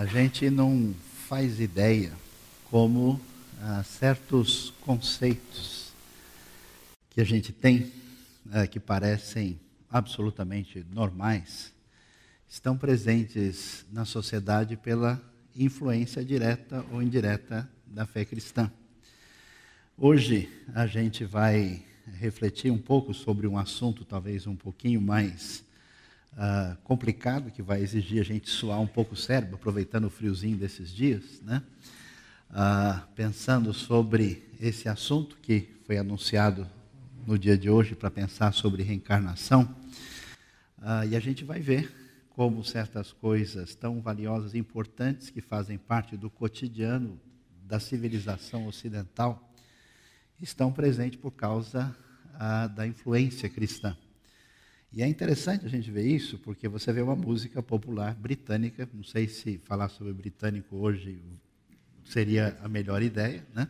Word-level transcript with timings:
a 0.00 0.06
gente 0.06 0.48
não 0.48 0.94
faz 1.28 1.60
ideia 1.60 2.10
como 2.70 3.20
ah, 3.60 3.82
certos 3.82 4.72
conceitos 4.80 5.92
que 7.10 7.20
a 7.20 7.24
gente 7.24 7.52
tem, 7.52 7.92
ah, 8.50 8.66
que 8.66 8.80
parecem 8.80 9.60
absolutamente 9.90 10.86
normais, 10.90 11.70
estão 12.48 12.78
presentes 12.78 13.84
na 13.92 14.06
sociedade 14.06 14.74
pela 14.74 15.20
influência 15.54 16.24
direta 16.24 16.82
ou 16.90 17.02
indireta 17.02 17.68
da 17.86 18.06
fé 18.06 18.24
cristã. 18.24 18.72
Hoje 19.98 20.48
a 20.74 20.86
gente 20.86 21.26
vai 21.26 21.84
refletir 22.18 22.72
um 22.72 22.78
pouco 22.78 23.12
sobre 23.12 23.46
um 23.46 23.58
assunto 23.58 24.06
talvez 24.06 24.46
um 24.46 24.56
pouquinho 24.56 24.98
mais 24.98 25.62
uh, 26.34 26.76
complicado, 26.84 27.50
que 27.50 27.62
vai 27.62 27.80
exigir 27.80 28.20
a 28.20 28.24
gente 28.24 28.48
suar 28.48 28.80
um 28.80 28.86
pouco 28.86 29.14
o 29.14 29.16
cérebro, 29.16 29.56
aproveitando 29.56 30.04
o 30.04 30.10
friozinho 30.10 30.56
desses 30.56 30.90
dias, 30.90 31.40
né? 31.42 31.62
Uh, 32.50 33.06
pensando 33.14 33.72
sobre 33.72 34.48
esse 34.58 34.88
assunto 34.88 35.36
que 35.40 35.68
foi 35.86 35.98
anunciado 35.98 36.68
no 37.26 37.38
dia 37.38 37.56
de 37.56 37.70
hoje 37.70 37.94
para 37.94 38.10
pensar 38.10 38.52
sobre 38.52 38.82
reencarnação. 38.82 39.76
Uh, 40.78 41.06
e 41.08 41.16
a 41.16 41.20
gente 41.20 41.44
vai 41.44 41.60
ver 41.60 41.94
como 42.30 42.64
certas 42.64 43.12
coisas 43.12 43.74
tão 43.74 44.00
valiosas 44.00 44.54
e 44.54 44.58
importantes 44.58 45.30
que 45.30 45.40
fazem 45.40 45.78
parte 45.78 46.16
do 46.16 46.28
cotidiano 46.28 47.20
da 47.62 47.78
civilização 47.78 48.66
ocidental 48.66 49.52
estão 50.40 50.72
presentes 50.72 51.20
por 51.20 51.32
causa 51.32 51.94
da 52.74 52.86
influência 52.86 53.50
cristã. 53.50 53.94
E 54.92 55.04
é 55.04 55.06
interessante 55.06 55.64
a 55.64 55.68
gente 55.68 55.88
ver 55.88 56.04
isso, 56.04 56.36
porque 56.38 56.66
você 56.66 56.92
vê 56.92 57.00
uma 57.00 57.14
música 57.14 57.62
popular 57.62 58.12
britânica, 58.12 58.88
não 58.92 59.04
sei 59.04 59.28
se 59.28 59.56
falar 59.58 59.88
sobre 59.88 60.12
britânico 60.12 60.76
hoje 60.76 61.22
seria 62.04 62.58
a 62.60 62.68
melhor 62.68 63.00
ideia, 63.00 63.46
né? 63.54 63.68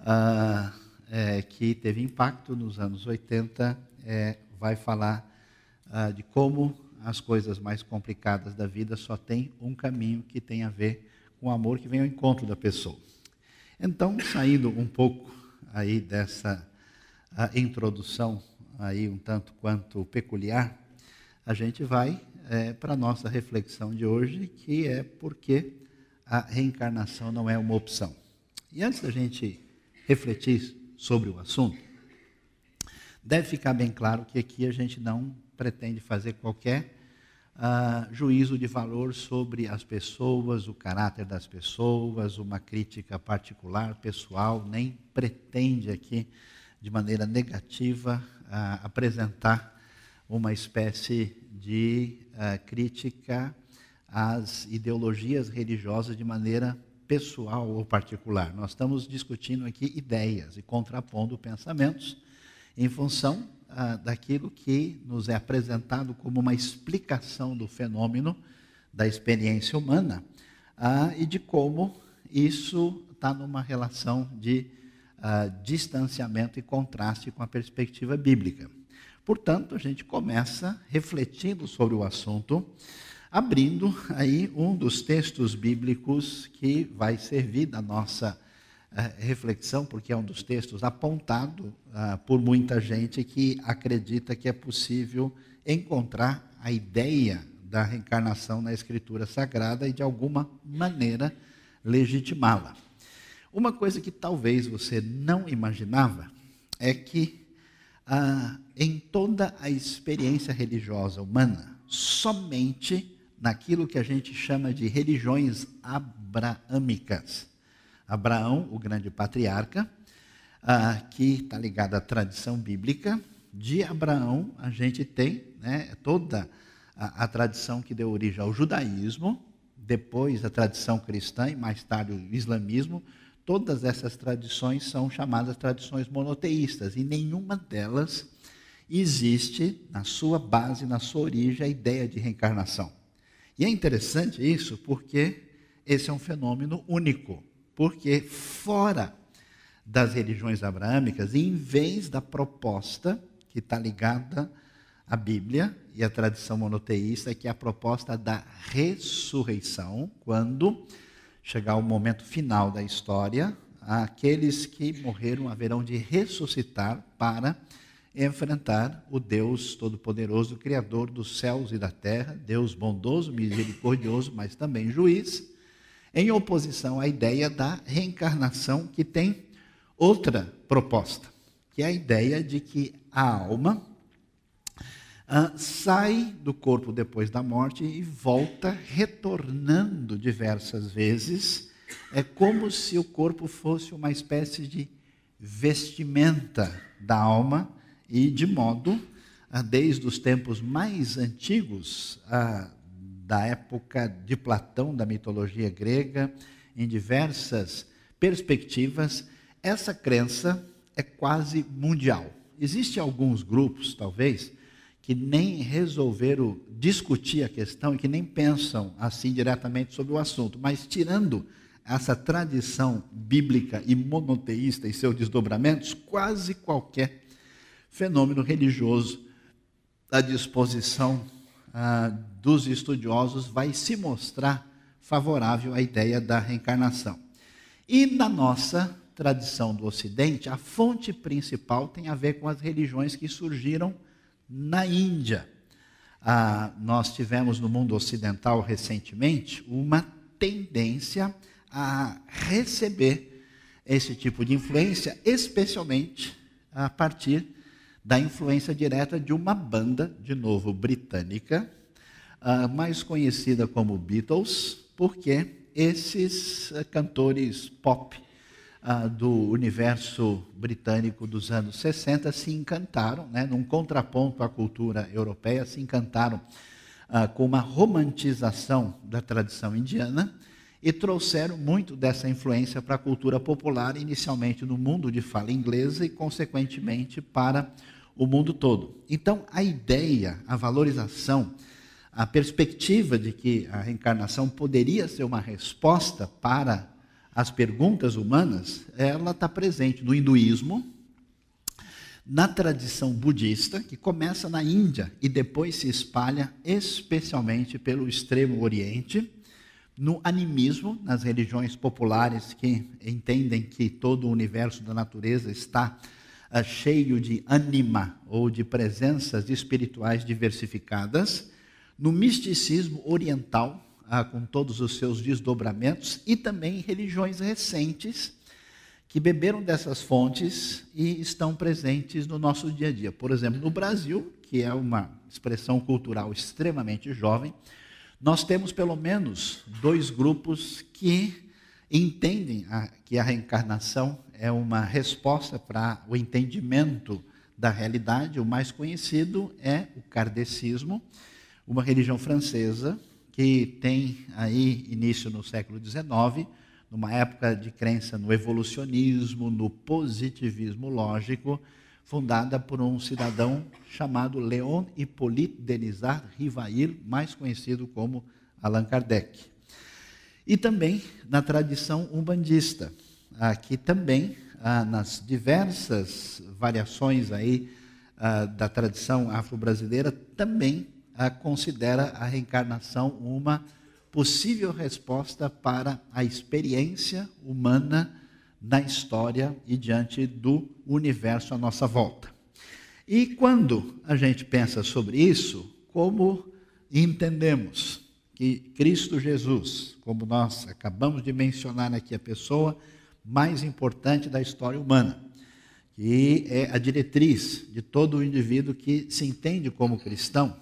Ah, 0.00 0.72
é, 1.10 1.42
que 1.42 1.74
teve 1.74 2.02
impacto 2.02 2.56
nos 2.56 2.78
anos 2.78 3.06
80, 3.06 3.78
é, 4.06 4.38
vai 4.58 4.74
falar 4.74 5.30
ah, 5.90 6.10
de 6.10 6.22
como 6.22 6.74
as 7.04 7.20
coisas 7.20 7.58
mais 7.58 7.82
complicadas 7.82 8.54
da 8.54 8.66
vida 8.66 8.96
só 8.96 9.18
tem 9.18 9.52
um 9.60 9.74
caminho 9.74 10.22
que 10.22 10.40
tem 10.40 10.62
a 10.62 10.70
ver 10.70 11.10
com 11.38 11.48
o 11.48 11.50
amor 11.50 11.78
que 11.78 11.88
vem 11.88 12.00
ao 12.00 12.06
encontro 12.06 12.46
da 12.46 12.56
pessoa. 12.56 12.98
Então, 13.78 14.18
saindo 14.18 14.70
um 14.70 14.86
pouco 14.86 15.30
aí 15.74 16.00
dessa 16.00 16.66
introdução 17.54 18.42
aí 18.78 19.08
um 19.08 19.18
tanto 19.18 19.52
quanto 19.54 20.04
peculiar, 20.04 20.78
a 21.44 21.52
gente 21.52 21.82
vai 21.82 22.20
é, 22.48 22.72
para 22.72 22.92
a 22.92 22.96
nossa 22.96 23.28
reflexão 23.28 23.94
de 23.94 24.06
hoje, 24.06 24.46
que 24.46 24.86
é 24.86 25.02
porque 25.02 25.72
a 26.24 26.40
reencarnação 26.40 27.32
não 27.32 27.50
é 27.50 27.58
uma 27.58 27.74
opção. 27.74 28.14
E 28.72 28.82
antes 28.82 29.00
da 29.00 29.10
gente 29.10 29.60
refletir 30.06 30.76
sobre 30.96 31.28
o 31.28 31.38
assunto, 31.38 31.78
deve 33.22 33.48
ficar 33.48 33.74
bem 33.74 33.90
claro 33.90 34.24
que 34.24 34.38
aqui 34.38 34.66
a 34.66 34.72
gente 34.72 35.00
não 35.00 35.34
pretende 35.56 36.00
fazer 36.00 36.34
qualquer 36.34 36.94
uh, 37.56 38.14
juízo 38.14 38.56
de 38.56 38.66
valor 38.66 39.12
sobre 39.14 39.66
as 39.66 39.82
pessoas, 39.82 40.68
o 40.68 40.74
caráter 40.74 41.24
das 41.24 41.46
pessoas, 41.46 42.38
uma 42.38 42.60
crítica 42.60 43.18
particular, 43.18 43.96
pessoal, 43.96 44.64
nem 44.64 44.98
pretende 45.12 45.90
aqui 45.90 46.28
de 46.80 46.90
maneira 46.90 47.26
negativa 47.26 48.22
apresentar 48.82 49.78
uma 50.28 50.52
espécie 50.52 51.36
de 51.52 52.18
uh, 52.34 52.64
crítica 52.66 53.54
às 54.06 54.66
ideologias 54.66 55.48
religiosas 55.48 56.16
de 56.16 56.24
maneira 56.24 56.76
pessoal 57.06 57.68
ou 57.68 57.84
particular. 57.84 58.54
Nós 58.54 58.70
estamos 58.70 59.08
discutindo 59.08 59.64
aqui 59.64 59.92
ideias 59.96 60.56
e 60.56 60.62
contrapondo 60.62 61.38
pensamentos 61.38 62.16
em 62.76 62.88
função 62.88 63.48
uh, 63.70 63.98
daquilo 64.04 64.50
que 64.50 65.00
nos 65.06 65.28
é 65.28 65.34
apresentado 65.34 66.14
como 66.14 66.40
uma 66.40 66.54
explicação 66.54 67.56
do 67.56 67.66
fenômeno 67.66 68.36
da 68.92 69.06
experiência 69.06 69.78
humana 69.78 70.22
uh, 70.76 71.12
e 71.16 71.24
de 71.24 71.38
como 71.38 72.00
isso 72.30 73.02
está 73.10 73.32
numa 73.32 73.62
relação 73.62 74.28
de 74.38 74.66
uh, 75.18 75.62
distanciamento 75.62 76.58
e 76.58 76.62
contraste 76.62 77.30
com 77.30 77.42
a 77.42 77.46
perspectiva 77.46 78.16
bíblica. 78.16 78.70
Portanto, 79.24 79.74
a 79.74 79.78
gente 79.78 80.04
começa 80.04 80.80
refletindo 80.88 81.66
sobre 81.66 81.94
o 81.94 82.02
assunto, 82.02 82.64
abrindo 83.30 83.94
aí 84.10 84.50
um 84.56 84.74
dos 84.74 85.02
textos 85.02 85.54
bíblicos 85.54 86.46
que 86.46 86.84
vai 86.96 87.18
servir 87.18 87.66
da 87.66 87.82
nossa 87.82 88.38
uh, 88.92 88.96
reflexão, 89.18 89.84
porque 89.84 90.12
é 90.12 90.16
um 90.16 90.24
dos 90.24 90.42
textos 90.42 90.82
apontado 90.82 91.74
uh, 91.88 92.16
por 92.26 92.40
muita 92.40 92.80
gente 92.80 93.22
que 93.22 93.60
acredita 93.64 94.34
que 94.34 94.48
é 94.48 94.52
possível 94.52 95.34
encontrar 95.66 96.50
a 96.62 96.72
ideia 96.72 97.46
da 97.62 97.82
reencarnação 97.82 98.62
na 98.62 98.72
Escritura 98.72 99.26
Sagrada 99.26 99.86
e, 99.86 99.92
de 99.92 100.02
alguma 100.02 100.48
maneira, 100.64 101.34
legitimá-la. 101.84 102.87
Uma 103.58 103.72
coisa 103.72 104.00
que 104.00 104.12
talvez 104.12 104.68
você 104.68 105.00
não 105.00 105.48
imaginava 105.48 106.30
é 106.78 106.94
que 106.94 107.44
ah, 108.06 108.56
em 108.76 109.00
toda 109.00 109.52
a 109.58 109.68
experiência 109.68 110.54
religiosa 110.54 111.20
humana, 111.20 111.76
somente 111.88 113.18
naquilo 113.40 113.88
que 113.88 113.98
a 113.98 114.02
gente 114.04 114.32
chama 114.32 114.72
de 114.72 114.86
religiões 114.86 115.66
abraâmicas. 115.82 117.48
Abraão, 118.06 118.68
o 118.70 118.78
grande 118.78 119.10
patriarca, 119.10 119.90
ah, 120.62 120.94
que 121.10 121.40
está 121.42 121.58
ligado 121.58 121.94
à 121.94 122.00
tradição 122.00 122.56
bíblica, 122.56 123.20
de 123.52 123.82
Abraão 123.82 124.52
a 124.56 124.70
gente 124.70 125.04
tem 125.04 125.42
né, 125.60 125.96
toda 126.04 126.48
a, 126.94 127.24
a 127.24 127.26
tradição 127.26 127.82
que 127.82 127.92
deu 127.92 128.08
origem 128.08 128.40
ao 128.40 128.52
judaísmo, 128.52 129.44
depois 129.76 130.44
a 130.44 130.48
tradição 130.48 130.96
cristã 130.96 131.50
e 131.50 131.56
mais 131.56 131.82
tarde 131.82 132.12
o 132.12 132.32
islamismo, 132.32 133.02
todas 133.48 133.82
essas 133.82 134.14
tradições 134.14 134.90
são 134.90 135.08
chamadas 135.08 135.56
tradições 135.56 136.06
monoteístas 136.06 136.96
e 136.96 137.02
nenhuma 137.02 137.56
delas 137.56 138.28
existe 138.90 139.80
na 139.90 140.04
sua 140.04 140.38
base, 140.38 140.84
na 140.84 140.98
sua 140.98 141.22
origem, 141.22 141.64
a 141.64 141.68
ideia 141.68 142.06
de 142.06 142.20
reencarnação. 142.20 142.92
E 143.58 143.64
é 143.64 143.68
interessante 143.70 144.46
isso 144.46 144.76
porque 144.76 145.44
esse 145.86 146.10
é 146.10 146.12
um 146.12 146.18
fenômeno 146.18 146.84
único, 146.86 147.42
porque 147.74 148.20
fora 148.20 149.16
das 149.82 150.12
religiões 150.12 150.62
abraâmicas, 150.62 151.34
em 151.34 151.56
vez 151.56 152.10
da 152.10 152.20
proposta 152.20 153.18
que 153.48 153.60
está 153.60 153.78
ligada 153.78 154.52
à 155.06 155.16
Bíblia 155.16 155.74
e 155.94 156.04
à 156.04 156.10
tradição 156.10 156.58
monoteísta, 156.58 157.34
que 157.34 157.48
é 157.48 157.50
a 157.50 157.54
proposta 157.54 158.14
da 158.14 158.44
ressurreição, 158.72 160.10
quando 160.20 160.86
chegar 161.48 161.76
o 161.76 161.82
momento 161.82 162.22
final 162.26 162.70
da 162.70 162.82
história, 162.82 163.56
aqueles 163.80 164.66
que 164.66 164.92
morreram 165.00 165.48
haverão 165.48 165.82
de 165.82 165.96
ressuscitar 165.96 167.02
para 167.16 167.56
enfrentar 168.14 169.02
o 169.10 169.18
Deus 169.18 169.74
Todo-Poderoso, 169.74 170.56
Criador 170.56 171.08
dos 171.08 171.38
céus 171.38 171.72
e 171.72 171.78
da 171.78 171.90
terra, 171.90 172.38
Deus 172.46 172.74
bondoso, 172.74 173.32
misericordioso, 173.32 174.30
mas 174.34 174.54
também 174.54 174.90
juiz, 174.90 175.50
em 176.12 176.30
oposição 176.30 177.00
à 177.00 177.08
ideia 177.08 177.48
da 177.48 177.80
reencarnação, 177.86 178.86
que 178.86 179.02
tem 179.02 179.46
outra 179.96 180.52
proposta, 180.68 181.28
que 181.72 181.82
é 181.82 181.86
a 181.86 181.90
ideia 181.90 182.42
de 182.44 182.60
que 182.60 182.94
a 183.10 183.26
alma 183.26 183.82
ah, 185.28 185.52
sai 185.56 186.34
do 186.42 186.54
corpo 186.54 186.90
depois 186.90 187.28
da 187.28 187.42
morte 187.42 187.84
e 187.84 188.02
volta 188.02 188.70
retornando 188.70 190.18
diversas 190.18 190.90
vezes. 190.90 191.70
É 192.12 192.22
como 192.22 192.70
se 192.70 192.96
o 192.96 193.04
corpo 193.04 193.46
fosse 193.46 193.94
uma 193.94 194.10
espécie 194.10 194.66
de 194.66 194.88
vestimenta 195.38 196.74
da 196.98 197.16
alma 197.16 197.70
e 198.08 198.30
de 198.30 198.46
modo, 198.46 198.98
ah, 199.50 199.60
desde 199.60 200.06
os 200.06 200.18
tempos 200.18 200.62
mais 200.62 201.18
antigos, 201.18 202.18
ah, 202.26 202.70
da 203.26 203.44
época 203.44 204.08
de 204.08 204.34
Platão, 204.34 204.96
da 204.96 205.04
mitologia 205.04 205.68
grega, 205.68 206.32
em 206.74 206.88
diversas 206.88 207.86
perspectivas, 208.18 209.28
essa 209.62 209.92
crença 209.92 210.66
é 210.96 211.02
quase 211.02 211.66
mundial. 211.70 212.32
Existem 212.58 213.02
alguns 213.02 213.42
grupos, 213.42 213.94
talvez, 213.94 214.50
que 215.08 215.14
nem 215.14 215.62
resolveram 215.62 216.60
discutir 216.68 217.42
a 217.42 217.48
questão 217.48 217.94
e 217.94 217.96
que 217.96 218.06
nem 218.06 218.22
pensam 218.22 218.92
assim 218.98 219.32
diretamente 219.32 219.94
sobre 219.94 220.12
o 220.12 220.18
assunto, 220.18 220.58
mas 220.60 220.86
tirando 220.86 221.46
essa 221.82 222.14
tradição 222.14 223.02
bíblica 223.10 223.82
e 223.86 223.94
monoteísta 223.94 224.86
e 224.86 224.92
seus 224.92 225.16
desdobramentos, 225.16 225.94
quase 225.94 226.52
qualquer 226.52 227.24
fenômeno 227.88 228.42
religioso 228.42 229.24
à 230.12 230.20
disposição 230.20 231.24
ah, 231.72 232.12
dos 232.42 232.66
estudiosos 232.66 233.46
vai 233.46 233.72
se 233.72 233.96
mostrar 233.96 234.70
favorável 235.00 235.72
à 235.72 235.80
ideia 235.80 236.20
da 236.20 236.38
reencarnação. 236.38 237.18
E 237.88 238.04
na 238.04 238.28
nossa 238.28 238.94
tradição 239.14 239.74
do 239.74 239.86
Ocidente, 239.86 240.50
a 240.50 240.58
fonte 240.58 241.14
principal 241.14 241.88
tem 241.88 242.08
a 242.08 242.14
ver 242.14 242.34
com 242.34 242.46
as 242.46 242.60
religiões 242.60 243.16
que 243.16 243.26
surgiram 243.26 243.94
na 244.48 244.86
Índia. 244.86 245.48
Ah, 246.20 246.72
nós 246.80 247.14
tivemos 247.14 247.60
no 247.60 247.68
mundo 247.68 247.94
ocidental 247.94 248.60
recentemente 248.60 249.64
uma 249.68 250.02
tendência 250.38 251.34
a 251.70 252.20
receber 252.26 253.46
esse 253.84 254.14
tipo 254.14 254.44
de 254.44 254.54
influência, 254.54 255.18
especialmente 255.24 256.36
a 256.72 256.88
partir 256.88 257.46
da 258.04 258.18
influência 258.18 258.74
direta 258.74 259.18
de 259.18 259.32
uma 259.32 259.54
banda, 259.54 260.14
de 260.22 260.34
novo 260.34 260.72
britânica, 260.72 261.68
uh, 262.40 262.68
mais 262.68 263.02
conhecida 263.02 263.66
como 263.66 263.98
Beatles, 263.98 264.78
porque 264.96 265.46
esses 265.74 266.70
uh, 266.70 266.84
cantores 266.90 267.68
pop 267.68 268.16
uh, 268.82 269.08
do 269.08 269.30
universo 269.30 270.42
britânico 270.56 271.26
dos 271.26 271.50
anos 271.50 271.76
60 271.76 272.30
se 272.32 272.52
encantaram, 272.52 273.26
né, 273.28 273.46
num 273.46 273.64
contraponto 273.64 274.42
à 274.42 274.48
cultura 274.48 275.08
europeia, 275.12 275.64
se 275.64 275.80
encantaram 275.80 276.40
com 277.34 277.46
uma 277.46 277.60
romantização 277.60 278.94
da 279.02 279.22
tradição 279.22 279.74
indiana 279.74 280.34
e 280.82 280.92
trouxeram 280.92 281.56
muito 281.56 281.96
dessa 281.96 282.28
influência 282.28 282.80
para 282.80 282.94
a 282.94 282.98
cultura 282.98 283.40
popular, 283.40 283.96
inicialmente 283.96 284.64
no 284.64 284.78
mundo 284.78 285.10
de 285.10 285.20
fala 285.20 285.50
inglesa 285.50 286.04
e, 286.04 286.08
consequentemente, 286.08 287.20
para 287.20 287.72
o 288.16 288.26
mundo 288.26 288.52
todo. 288.52 288.96
Então, 289.08 289.44
a 289.52 289.62
ideia, 289.62 290.38
a 290.46 290.56
valorização, 290.56 291.54
a 292.12 292.26
perspectiva 292.26 293.18
de 293.18 293.32
que 293.32 293.68
a 293.72 293.80
reencarnação 293.80 294.48
poderia 294.48 295.08
ser 295.08 295.24
uma 295.24 295.40
resposta 295.40 296.26
para 296.26 296.88
as 297.38 297.52
perguntas 297.52 298.16
humanas, 298.16 298.84
ela 298.96 299.30
está 299.30 299.48
presente 299.48 300.02
no 300.02 300.12
hinduísmo, 300.12 300.84
na 302.26 302.48
tradição 302.48 303.12
budista, 303.12 303.80
que 303.80 303.96
começa 303.96 304.48
na 304.48 304.60
Índia 304.60 305.12
e 305.22 305.28
depois 305.28 305.76
se 305.76 305.88
espalha 305.88 306.52
especialmente 306.64 307.78
pelo 307.78 308.08
extremo 308.08 308.60
oriente 308.60 309.30
no 309.96 310.20
animismo, 310.24 310.98
nas 311.04 311.22
religiões 311.22 311.76
populares 311.76 312.54
que 312.54 312.90
entendem 313.00 313.62
que 313.62 313.88
todo 313.88 314.26
o 314.26 314.32
universo 314.32 314.82
da 314.82 314.92
natureza 314.92 315.48
está 315.48 315.96
uh, 316.50 316.64
cheio 316.64 317.20
de 317.20 317.44
anima 317.46 318.20
ou 318.26 318.50
de 318.50 318.64
presenças 318.64 319.48
espirituais 319.48 320.24
diversificadas, 320.24 321.52
no 321.96 322.10
misticismo 322.10 323.00
oriental, 323.04 323.87
uh, 324.08 324.24
com 324.30 324.44
todos 324.44 324.80
os 324.80 324.96
seus 324.96 325.20
desdobramentos, 325.20 326.20
e 326.26 326.36
também 326.36 326.80
religiões 326.80 327.40
recentes 327.40 328.32
que 329.08 329.18
beberam 329.18 329.62
dessas 329.62 330.02
fontes 330.02 330.84
e 330.94 331.20
estão 331.20 331.54
presentes 331.54 332.26
no 332.26 332.38
nosso 332.38 332.70
dia 332.70 332.88
a 332.88 332.92
dia. 332.92 333.10
Por 333.10 333.30
exemplo, 333.30 333.58
no 333.58 333.70
Brasil, 333.70 334.32
que 334.42 334.62
é 334.62 334.72
uma 334.72 335.10
expressão 335.30 335.80
cultural 335.80 336.30
extremamente 336.30 337.12
jovem, 337.14 337.54
nós 338.20 338.44
temos 338.44 338.70
pelo 338.70 338.96
menos 338.96 339.64
dois 339.80 340.10
grupos 340.10 340.84
que 340.92 341.50
entendem 341.90 342.66
a, 342.68 342.88
que 343.04 343.18
a 343.18 343.22
reencarnação 343.22 344.18
é 344.34 344.52
uma 344.52 344.80
resposta 344.80 345.58
para 345.58 346.04
o 346.06 346.14
entendimento 346.14 347.22
da 347.56 347.70
realidade. 347.70 348.38
O 348.38 348.44
mais 348.44 348.70
conhecido 348.70 349.54
é 349.62 349.86
o 349.96 350.02
kardecismo, 350.02 351.00
uma 351.66 351.82
religião 351.82 352.18
francesa 352.18 352.98
que 353.38 353.78
tem 353.80 354.26
aí 354.36 354.84
início 354.90 355.30
no 355.30 355.44
século 355.44 355.78
XIX, 355.78 356.44
numa 356.90 357.12
época 357.12 357.54
de 357.54 357.70
crença 357.70 358.18
no 358.18 358.32
evolucionismo, 358.32 359.48
no 359.48 359.70
positivismo 359.70 360.88
lógico, 360.88 361.60
fundada 362.02 362.58
por 362.58 362.80
um 362.80 362.98
cidadão 362.98 363.64
chamado 363.88 364.40
Leon 364.40 364.86
Hippolyte 364.96 365.54
Denisard 365.56 366.24
Rivail, 366.36 366.96
mais 367.06 367.32
conhecido 367.32 367.86
como 367.86 368.24
Allan 368.60 368.84
Kardec. 368.84 369.38
E 370.44 370.56
também 370.56 371.00
na 371.30 371.40
tradição 371.40 372.08
umbandista, 372.12 372.92
que 373.62 373.76
também 373.76 374.36
ah, 374.60 374.84
nas 374.84 375.22
diversas 375.24 376.42
variações 376.58 377.30
aí 377.30 377.70
ah, 378.16 378.46
da 378.46 378.68
tradição 378.68 379.30
afro-brasileira 379.30 380.10
também 380.10 380.88
considera 381.42 382.10
a 382.10 382.26
reencarnação 382.26 383.08
uma 383.20 383.64
possível 384.12 384.72
resposta 384.72 385.50
para 385.50 386.00
a 386.12 386.22
experiência 386.22 387.28
humana 387.44 388.14
na 388.60 388.80
história 388.80 389.56
e 389.66 389.76
diante 389.76 390.26
do 390.26 390.68
universo 390.86 391.54
à 391.54 391.58
nossa 391.58 391.86
volta. 391.86 392.28
E 393.06 393.26
quando 393.26 394.00
a 394.04 394.16
gente 394.16 394.44
pensa 394.44 394.82
sobre 394.82 395.18
isso, 395.18 395.74
como 395.92 396.46
entendemos 396.90 398.00
que 398.34 398.58
Cristo 398.76 399.18
Jesus, 399.18 399.96
como 400.02 400.24
nós 400.24 400.68
acabamos 400.68 401.22
de 401.22 401.32
mencionar 401.32 401.92
aqui, 401.92 402.14
a 402.14 402.18
pessoa 402.18 402.78
mais 403.24 403.62
importante 403.62 404.28
da 404.28 404.40
história 404.40 404.78
humana, 404.78 405.24
que 405.96 406.44
é 406.48 406.70
a 406.70 406.78
diretriz 406.78 407.66
de 407.72 407.82
todo 407.82 408.18
o 408.18 408.24
indivíduo 408.24 408.74
que 408.74 409.06
se 409.10 409.26
entende 409.26 409.70
como 409.70 409.98
cristão, 409.98 410.56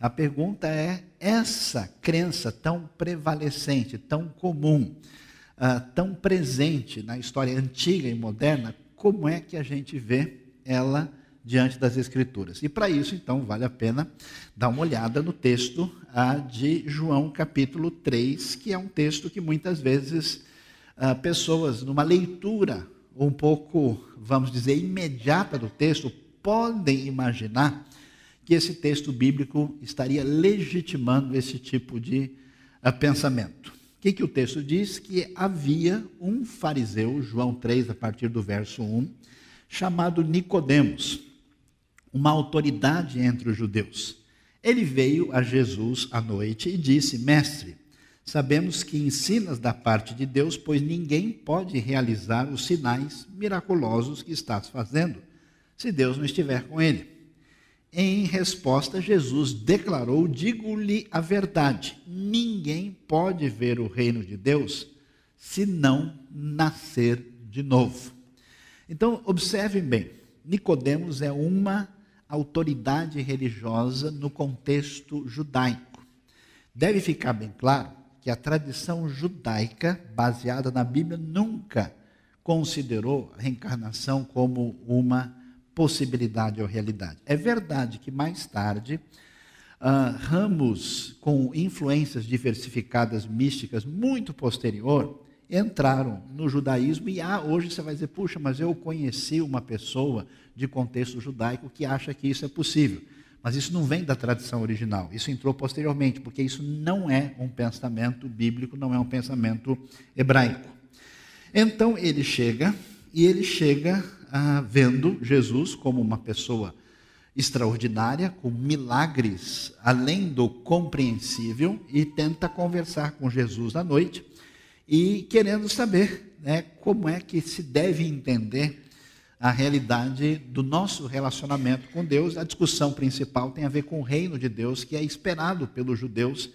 a 0.00 0.10
pergunta 0.10 0.66
é: 0.66 1.04
essa 1.18 1.88
crença 2.00 2.50
tão 2.52 2.88
prevalecente, 2.98 3.96
tão 3.96 4.28
comum, 4.28 4.94
uh, 5.56 5.80
tão 5.94 6.14
presente 6.14 7.02
na 7.02 7.18
história 7.18 7.56
antiga 7.56 8.08
e 8.08 8.14
moderna, 8.14 8.74
como 8.94 9.28
é 9.28 9.40
que 9.40 9.56
a 9.56 9.62
gente 9.62 9.98
vê 9.98 10.38
ela 10.64 11.12
diante 11.44 11.78
das 11.78 11.96
Escrituras? 11.96 12.62
E 12.62 12.68
para 12.68 12.88
isso, 12.88 13.14
então, 13.14 13.44
vale 13.44 13.64
a 13.64 13.70
pena 13.70 14.10
dar 14.56 14.68
uma 14.68 14.80
olhada 14.80 15.22
no 15.22 15.32
texto 15.32 15.84
uh, 15.84 16.48
de 16.48 16.84
João, 16.86 17.30
capítulo 17.30 17.90
3, 17.90 18.54
que 18.56 18.72
é 18.72 18.78
um 18.78 18.88
texto 18.88 19.30
que 19.30 19.40
muitas 19.40 19.80
vezes 19.80 20.44
uh, 20.96 21.14
pessoas, 21.20 21.82
numa 21.82 22.02
leitura 22.02 22.86
um 23.16 23.30
pouco, 23.30 24.04
vamos 24.16 24.50
dizer, 24.50 24.76
imediata 24.76 25.58
do 25.58 25.68
texto, 25.68 26.10
podem 26.42 27.06
imaginar 27.06 27.86
que 28.44 28.54
esse 28.54 28.74
texto 28.74 29.12
bíblico 29.12 29.76
estaria 29.80 30.22
legitimando 30.22 31.36
esse 31.36 31.58
tipo 31.58 31.98
de 31.98 32.30
uh, 32.84 32.92
pensamento 32.92 33.74
que, 34.04 34.12
que 34.12 34.22
o 34.22 34.28
texto 34.28 34.62
diz? 34.62 34.98
Que 34.98 35.32
havia 35.34 36.06
um 36.20 36.44
fariseu, 36.44 37.22
João 37.22 37.54
3, 37.54 37.88
a 37.88 37.94
partir 37.94 38.28
do 38.28 38.42
verso 38.42 38.82
1, 38.82 39.08
chamado 39.66 40.22
Nicodemos, 40.22 41.20
uma 42.12 42.28
autoridade 42.28 43.18
entre 43.18 43.48
os 43.48 43.56
judeus. 43.56 44.18
Ele 44.62 44.84
veio 44.84 45.32
a 45.32 45.40
Jesus 45.40 46.06
à 46.10 46.20
noite 46.20 46.68
e 46.68 46.76
disse: 46.76 47.18
Mestre, 47.18 47.76
sabemos 48.26 48.82
que 48.82 48.98
ensinas 48.98 49.58
da 49.58 49.72
parte 49.72 50.12
de 50.12 50.26
Deus, 50.26 50.54
pois 50.54 50.82
ninguém 50.82 51.32
pode 51.32 51.78
realizar 51.78 52.46
os 52.52 52.66
sinais 52.66 53.26
miraculosos 53.34 54.22
que 54.22 54.32
estás 54.32 54.68
fazendo, 54.68 55.22
se 55.78 55.90
Deus 55.90 56.18
não 56.18 56.26
estiver 56.26 56.64
com 56.64 56.78
ele. 56.78 57.13
Em 57.96 58.24
resposta, 58.24 59.00
Jesus 59.00 59.52
declarou: 59.52 60.26
Digo-lhe 60.26 61.06
a 61.12 61.20
verdade, 61.20 61.96
ninguém 62.04 62.90
pode 63.06 63.48
ver 63.48 63.78
o 63.78 63.86
reino 63.86 64.24
de 64.24 64.36
Deus 64.36 64.88
se 65.36 65.64
não 65.64 66.18
nascer 66.28 67.24
de 67.48 67.62
novo. 67.62 68.12
Então, 68.88 69.22
observem 69.24 69.80
bem: 69.80 70.10
Nicodemos 70.44 71.22
é 71.22 71.30
uma 71.30 71.88
autoridade 72.28 73.20
religiosa 73.20 74.10
no 74.10 74.28
contexto 74.28 75.28
judaico. 75.28 76.04
Deve 76.74 76.98
ficar 77.00 77.32
bem 77.32 77.54
claro 77.56 77.92
que 78.20 78.28
a 78.28 78.34
tradição 78.34 79.08
judaica, 79.08 80.00
baseada 80.16 80.72
na 80.72 80.82
Bíblia, 80.82 81.16
nunca 81.16 81.94
considerou 82.42 83.32
a 83.38 83.42
reencarnação 83.42 84.24
como 84.24 84.82
uma 84.84 85.43
possibilidade 85.74 86.60
ou 86.60 86.66
realidade. 86.66 87.18
É 87.26 87.36
verdade 87.36 87.98
que 87.98 88.10
mais 88.10 88.46
tarde, 88.46 89.00
uh, 89.80 90.16
ramos 90.18 91.16
com 91.20 91.50
influências 91.54 92.24
diversificadas 92.24 93.26
místicas 93.26 93.84
muito 93.84 94.32
posterior 94.32 95.20
entraram 95.50 96.22
no 96.34 96.48
judaísmo 96.48 97.08
e 97.08 97.20
ah, 97.20 97.40
hoje 97.40 97.70
você 97.70 97.82
vai 97.82 97.94
dizer, 97.94 98.08
puxa, 98.08 98.38
mas 98.38 98.60
eu 98.60 98.74
conheci 98.74 99.40
uma 99.40 99.60
pessoa 99.60 100.26
de 100.56 100.66
contexto 100.66 101.20
judaico 101.20 101.70
que 101.72 101.84
acha 101.84 102.14
que 102.14 102.28
isso 102.28 102.44
é 102.44 102.48
possível. 102.48 103.02
Mas 103.42 103.56
isso 103.56 103.74
não 103.74 103.84
vem 103.84 104.02
da 104.02 104.16
tradição 104.16 104.62
original, 104.62 105.10
isso 105.12 105.30
entrou 105.30 105.52
posteriormente, 105.52 106.18
porque 106.18 106.42
isso 106.42 106.62
não 106.62 107.10
é 107.10 107.34
um 107.38 107.48
pensamento 107.48 108.26
bíblico, 108.26 108.74
não 108.74 108.94
é 108.94 108.98
um 108.98 109.04
pensamento 109.04 109.76
hebraico. 110.16 110.70
Então 111.52 111.98
ele 111.98 112.24
chega, 112.24 112.74
e 113.14 113.24
ele 113.26 113.44
chega 113.44 114.04
ah, 114.32 114.60
vendo 114.68 115.18
Jesus 115.22 115.76
como 115.76 116.00
uma 116.00 116.18
pessoa 116.18 116.74
extraordinária, 117.36 118.28
com 118.28 118.50
milagres 118.50 119.72
além 119.82 120.28
do 120.28 120.48
compreensível, 120.48 121.80
e 121.88 122.04
tenta 122.04 122.48
conversar 122.48 123.12
com 123.12 123.30
Jesus 123.30 123.76
à 123.76 123.84
noite 123.84 124.24
e 124.88 125.22
querendo 125.30 125.68
saber 125.68 126.36
né, 126.42 126.62
como 126.80 127.08
é 127.08 127.20
que 127.20 127.40
se 127.40 127.62
deve 127.62 128.04
entender 128.04 128.82
a 129.38 129.50
realidade 129.50 130.36
do 130.36 130.62
nosso 130.62 131.06
relacionamento 131.06 131.88
com 131.90 132.04
Deus. 132.04 132.36
A 132.36 132.42
discussão 132.42 132.92
principal 132.92 133.52
tem 133.52 133.64
a 133.64 133.68
ver 133.68 133.84
com 133.84 134.00
o 134.00 134.04
reino 134.04 134.36
de 134.38 134.48
Deus, 134.48 134.82
que 134.82 134.96
é 134.96 135.02
esperado 135.02 135.68
pelos 135.68 135.98
judeus, 135.98 136.50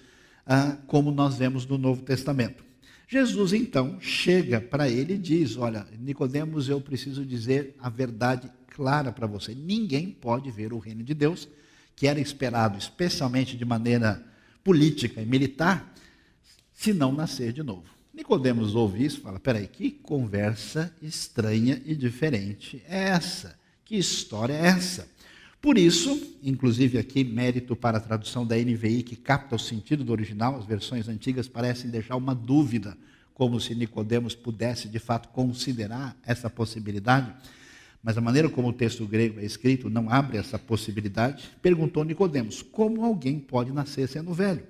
ah, 0.46 0.78
como 0.88 1.10
nós 1.10 1.38
vemos 1.38 1.66
no 1.66 1.78
Novo 1.78 2.02
Testamento. 2.02 2.69
Jesus 3.12 3.54
então 3.54 4.00
chega 4.00 4.62
para 4.62 4.88
ele 4.88 5.16
e 5.16 5.18
diz: 5.18 5.58
Olha, 5.58 5.88
Nicodemos, 6.00 6.70
eu 6.70 6.80
preciso 6.80 7.26
dizer 7.26 7.76
a 7.80 7.90
verdade 7.90 8.48
clara 8.68 9.12
para 9.12 9.26
você. 9.26 9.56
Ninguém 9.56 10.12
pode 10.12 10.52
ver 10.52 10.72
o 10.72 10.78
reino 10.78 11.04
de 11.04 11.16
Deus, 11.16 11.50
que 11.96 12.08
era 12.08 12.20
esperado 12.20 12.78
especialmente 12.78 13.58
de 13.58 13.66
maneira 13.66 14.24
política 14.64 15.20
e 15.20 15.26
militar, 15.26 15.92
se 16.72 16.94
não 16.94 17.12
nascer 17.12 17.52
de 17.52 17.64
novo. 17.64 17.86
Nicodemos 18.14 18.76
ouve 18.76 19.04
isso 19.04 19.22
fala: 19.22 19.40
peraí, 19.40 19.68
que 19.68 19.90
conversa 19.90 20.94
estranha 21.02 21.82
e 21.84 21.96
diferente 21.96 22.84
é 22.88 23.06
essa? 23.06 23.58
Que 23.84 23.98
história 23.98 24.54
é 24.54 24.68
essa? 24.68 25.10
Por 25.62 25.78
isso, 25.78 26.38
inclusive 26.42 26.98
aqui, 26.98 27.24
mérito 27.24 27.76
para 27.76 27.98
a 27.98 28.02
tradução 28.02 28.46
da 28.46 28.56
NVI, 28.56 29.04
que 29.04 29.16
capta 29.16 29.56
o 29.56 29.60
sentido 29.60 30.06
do 30.06 30.12
original, 30.12 30.58
as 30.58 30.66
versões 30.66 31.10
antigas 31.10 31.50
parecem 31.50 31.90
deixar 31.90 32.16
uma 32.16 32.34
dúvida, 32.34 32.98
como 33.34 33.60
se 33.60 33.76
Nicodemos 33.76 34.36
pudesse 34.36 34.88
de 34.88 35.00
fato 35.00 35.30
considerar 35.30 36.16
essa 36.26 36.50
possibilidade. 36.50 37.34
Mas 38.02 38.18
a 38.18 38.22
maneira 38.22 38.50
como 38.50 38.70
o 38.70 38.74
texto 38.74 39.06
grego 39.06 39.42
é 39.42 39.46
escrito 39.46 39.90
não 39.90 40.10
abre 40.10 40.38
essa 40.38 40.58
possibilidade. 40.58 41.50
Perguntou 41.62 42.06
Nicodemos: 42.06 42.62
como 42.62 43.04
alguém 43.04 43.38
pode 43.38 43.72
nascer 43.74 44.08
sendo 44.08 44.34
velho? 44.34 44.64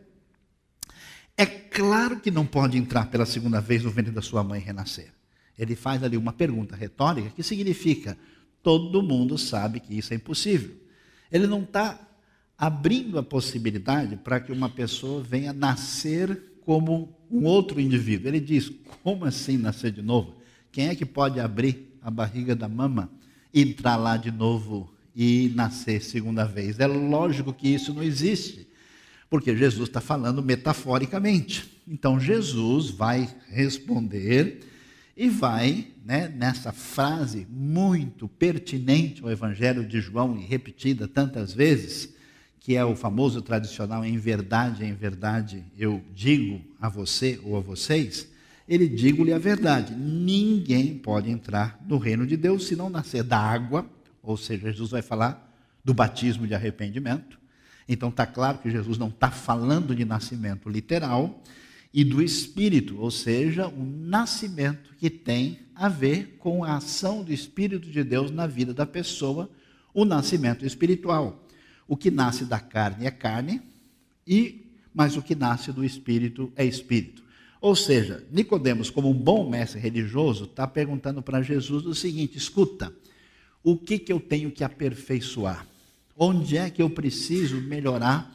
É 1.37 1.45
claro 1.45 2.19
que 2.19 2.31
não 2.31 2.45
pode 2.45 2.77
entrar 2.77 3.09
pela 3.11 3.25
segunda 3.25 3.61
vez 3.61 3.83
no 3.83 3.91
ventre 3.91 4.11
da 4.11 4.21
sua 4.21 4.43
mãe 4.43 4.59
renascer. 4.59 5.13
Ele 5.57 5.75
faz 5.75 6.03
ali 6.03 6.17
uma 6.17 6.33
pergunta 6.33 6.75
retórica 6.75 7.29
que 7.29 7.43
significa: 7.43 8.17
todo 8.61 9.01
mundo 9.01 9.37
sabe 9.37 9.79
que 9.79 9.97
isso 9.97 10.13
é 10.13 10.15
impossível. 10.15 10.75
Ele 11.31 11.47
não 11.47 11.63
está 11.63 11.99
abrindo 12.57 13.17
a 13.17 13.23
possibilidade 13.23 14.17
para 14.17 14.39
que 14.39 14.51
uma 14.51 14.69
pessoa 14.69 15.23
venha 15.23 15.53
nascer 15.53 16.59
como 16.61 17.17
um 17.31 17.45
outro 17.45 17.79
indivíduo. 17.79 18.27
Ele 18.27 18.39
diz: 18.39 18.71
como 19.03 19.25
assim 19.25 19.57
nascer 19.57 19.91
de 19.91 20.01
novo? 20.01 20.35
Quem 20.71 20.87
é 20.87 20.95
que 20.95 21.05
pode 21.05 21.39
abrir 21.39 21.97
a 22.01 22.11
barriga 22.11 22.55
da 22.55 22.67
mama, 22.67 23.09
entrar 23.53 23.95
lá 23.95 24.17
de 24.17 24.31
novo 24.31 24.91
e 25.15 25.51
nascer 25.55 26.01
segunda 26.01 26.45
vez? 26.45 26.79
É 26.79 26.87
lógico 26.87 27.53
que 27.53 27.67
isso 27.69 27.93
não 27.93 28.03
existe 28.03 28.69
porque 29.29 29.55
Jesus 29.55 29.87
está 29.87 30.01
falando 30.01 30.41
metaforicamente. 30.41 31.69
Então 31.87 32.19
Jesus 32.19 32.89
vai 32.89 33.29
responder 33.47 34.59
e 35.19 35.27
vai, 35.27 35.85
né, 36.05 36.29
nessa 36.29 36.71
frase 36.71 37.45
muito 37.49 38.25
pertinente 38.25 39.21
ao 39.21 39.29
Evangelho 39.29 39.85
de 39.85 39.99
João 39.99 40.39
e 40.39 40.45
repetida 40.45 41.09
tantas 41.09 41.53
vezes, 41.53 42.15
que 42.57 42.77
é 42.77 42.85
o 42.85 42.95
famoso 42.95 43.41
tradicional 43.41 44.05
em 44.05 44.17
verdade, 44.17 44.85
em 44.85 44.93
verdade 44.93 45.65
eu 45.77 46.01
digo 46.15 46.61
a 46.79 46.87
você 46.87 47.37
ou 47.43 47.57
a 47.57 47.59
vocês, 47.59 48.29
ele 48.65 48.87
digo-lhe 48.87 49.33
a 49.33 49.37
verdade: 49.37 49.93
ninguém 49.93 50.97
pode 50.97 51.29
entrar 51.29 51.77
no 51.85 51.97
reino 51.97 52.25
de 52.25 52.37
Deus 52.37 52.65
se 52.65 52.77
não 52.77 52.89
nascer 52.89 53.21
da 53.21 53.39
água, 53.39 53.85
ou 54.23 54.37
seja, 54.37 54.71
Jesus 54.71 54.91
vai 54.91 55.01
falar 55.01 55.53
do 55.83 55.93
batismo 55.93 56.47
de 56.47 56.55
arrependimento, 56.55 57.37
então 57.89 58.07
está 58.07 58.25
claro 58.25 58.59
que 58.59 58.71
Jesus 58.71 58.97
não 58.97 59.09
está 59.09 59.29
falando 59.29 59.93
de 59.93 60.05
nascimento 60.05 60.69
literal 60.69 61.43
e 61.93 62.03
do 62.03 62.21
espírito, 62.21 62.99
ou 62.99 63.09
seja, 63.09 63.67
um 63.67 63.85
nascimento 63.85 64.95
que 64.95 65.09
tem 65.09 65.59
a 65.73 65.89
ver 65.89 66.37
com 66.37 66.63
a 66.63 66.75
ação 66.75 67.23
do 67.23 67.33
Espírito 67.33 67.89
de 67.89 68.03
Deus 68.03 68.29
na 68.29 68.45
vida 68.45 68.73
da 68.73 68.85
pessoa, 68.85 69.49
o 69.93 70.05
nascimento 70.05 70.65
espiritual. 70.65 71.47
O 71.87 71.97
que 71.97 72.11
nasce 72.11 72.45
da 72.45 72.59
carne 72.59 73.07
é 73.07 73.11
carne, 73.11 73.61
e 74.27 74.65
mas 74.93 75.15
o 75.15 75.21
que 75.21 75.33
nasce 75.35 75.71
do 75.71 75.83
espírito 75.83 76.51
é 76.55 76.65
espírito. 76.65 77.23
Ou 77.61 77.75
seja, 77.75 78.25
Nicodemos, 78.31 78.89
como 78.89 79.09
um 79.09 79.13
bom 79.13 79.49
mestre 79.49 79.79
religioso, 79.79 80.45
está 80.45 80.67
perguntando 80.67 81.21
para 81.21 81.41
Jesus 81.41 81.85
o 81.85 81.95
seguinte: 81.95 82.37
escuta, 82.37 82.93
o 83.63 83.77
que, 83.77 83.97
que 83.97 84.11
eu 84.11 84.19
tenho 84.19 84.51
que 84.51 84.63
aperfeiçoar? 84.63 85.65
Onde 86.17 86.57
é 86.57 86.69
que 86.69 86.81
eu 86.81 86.89
preciso 86.89 87.61
melhorar 87.61 88.33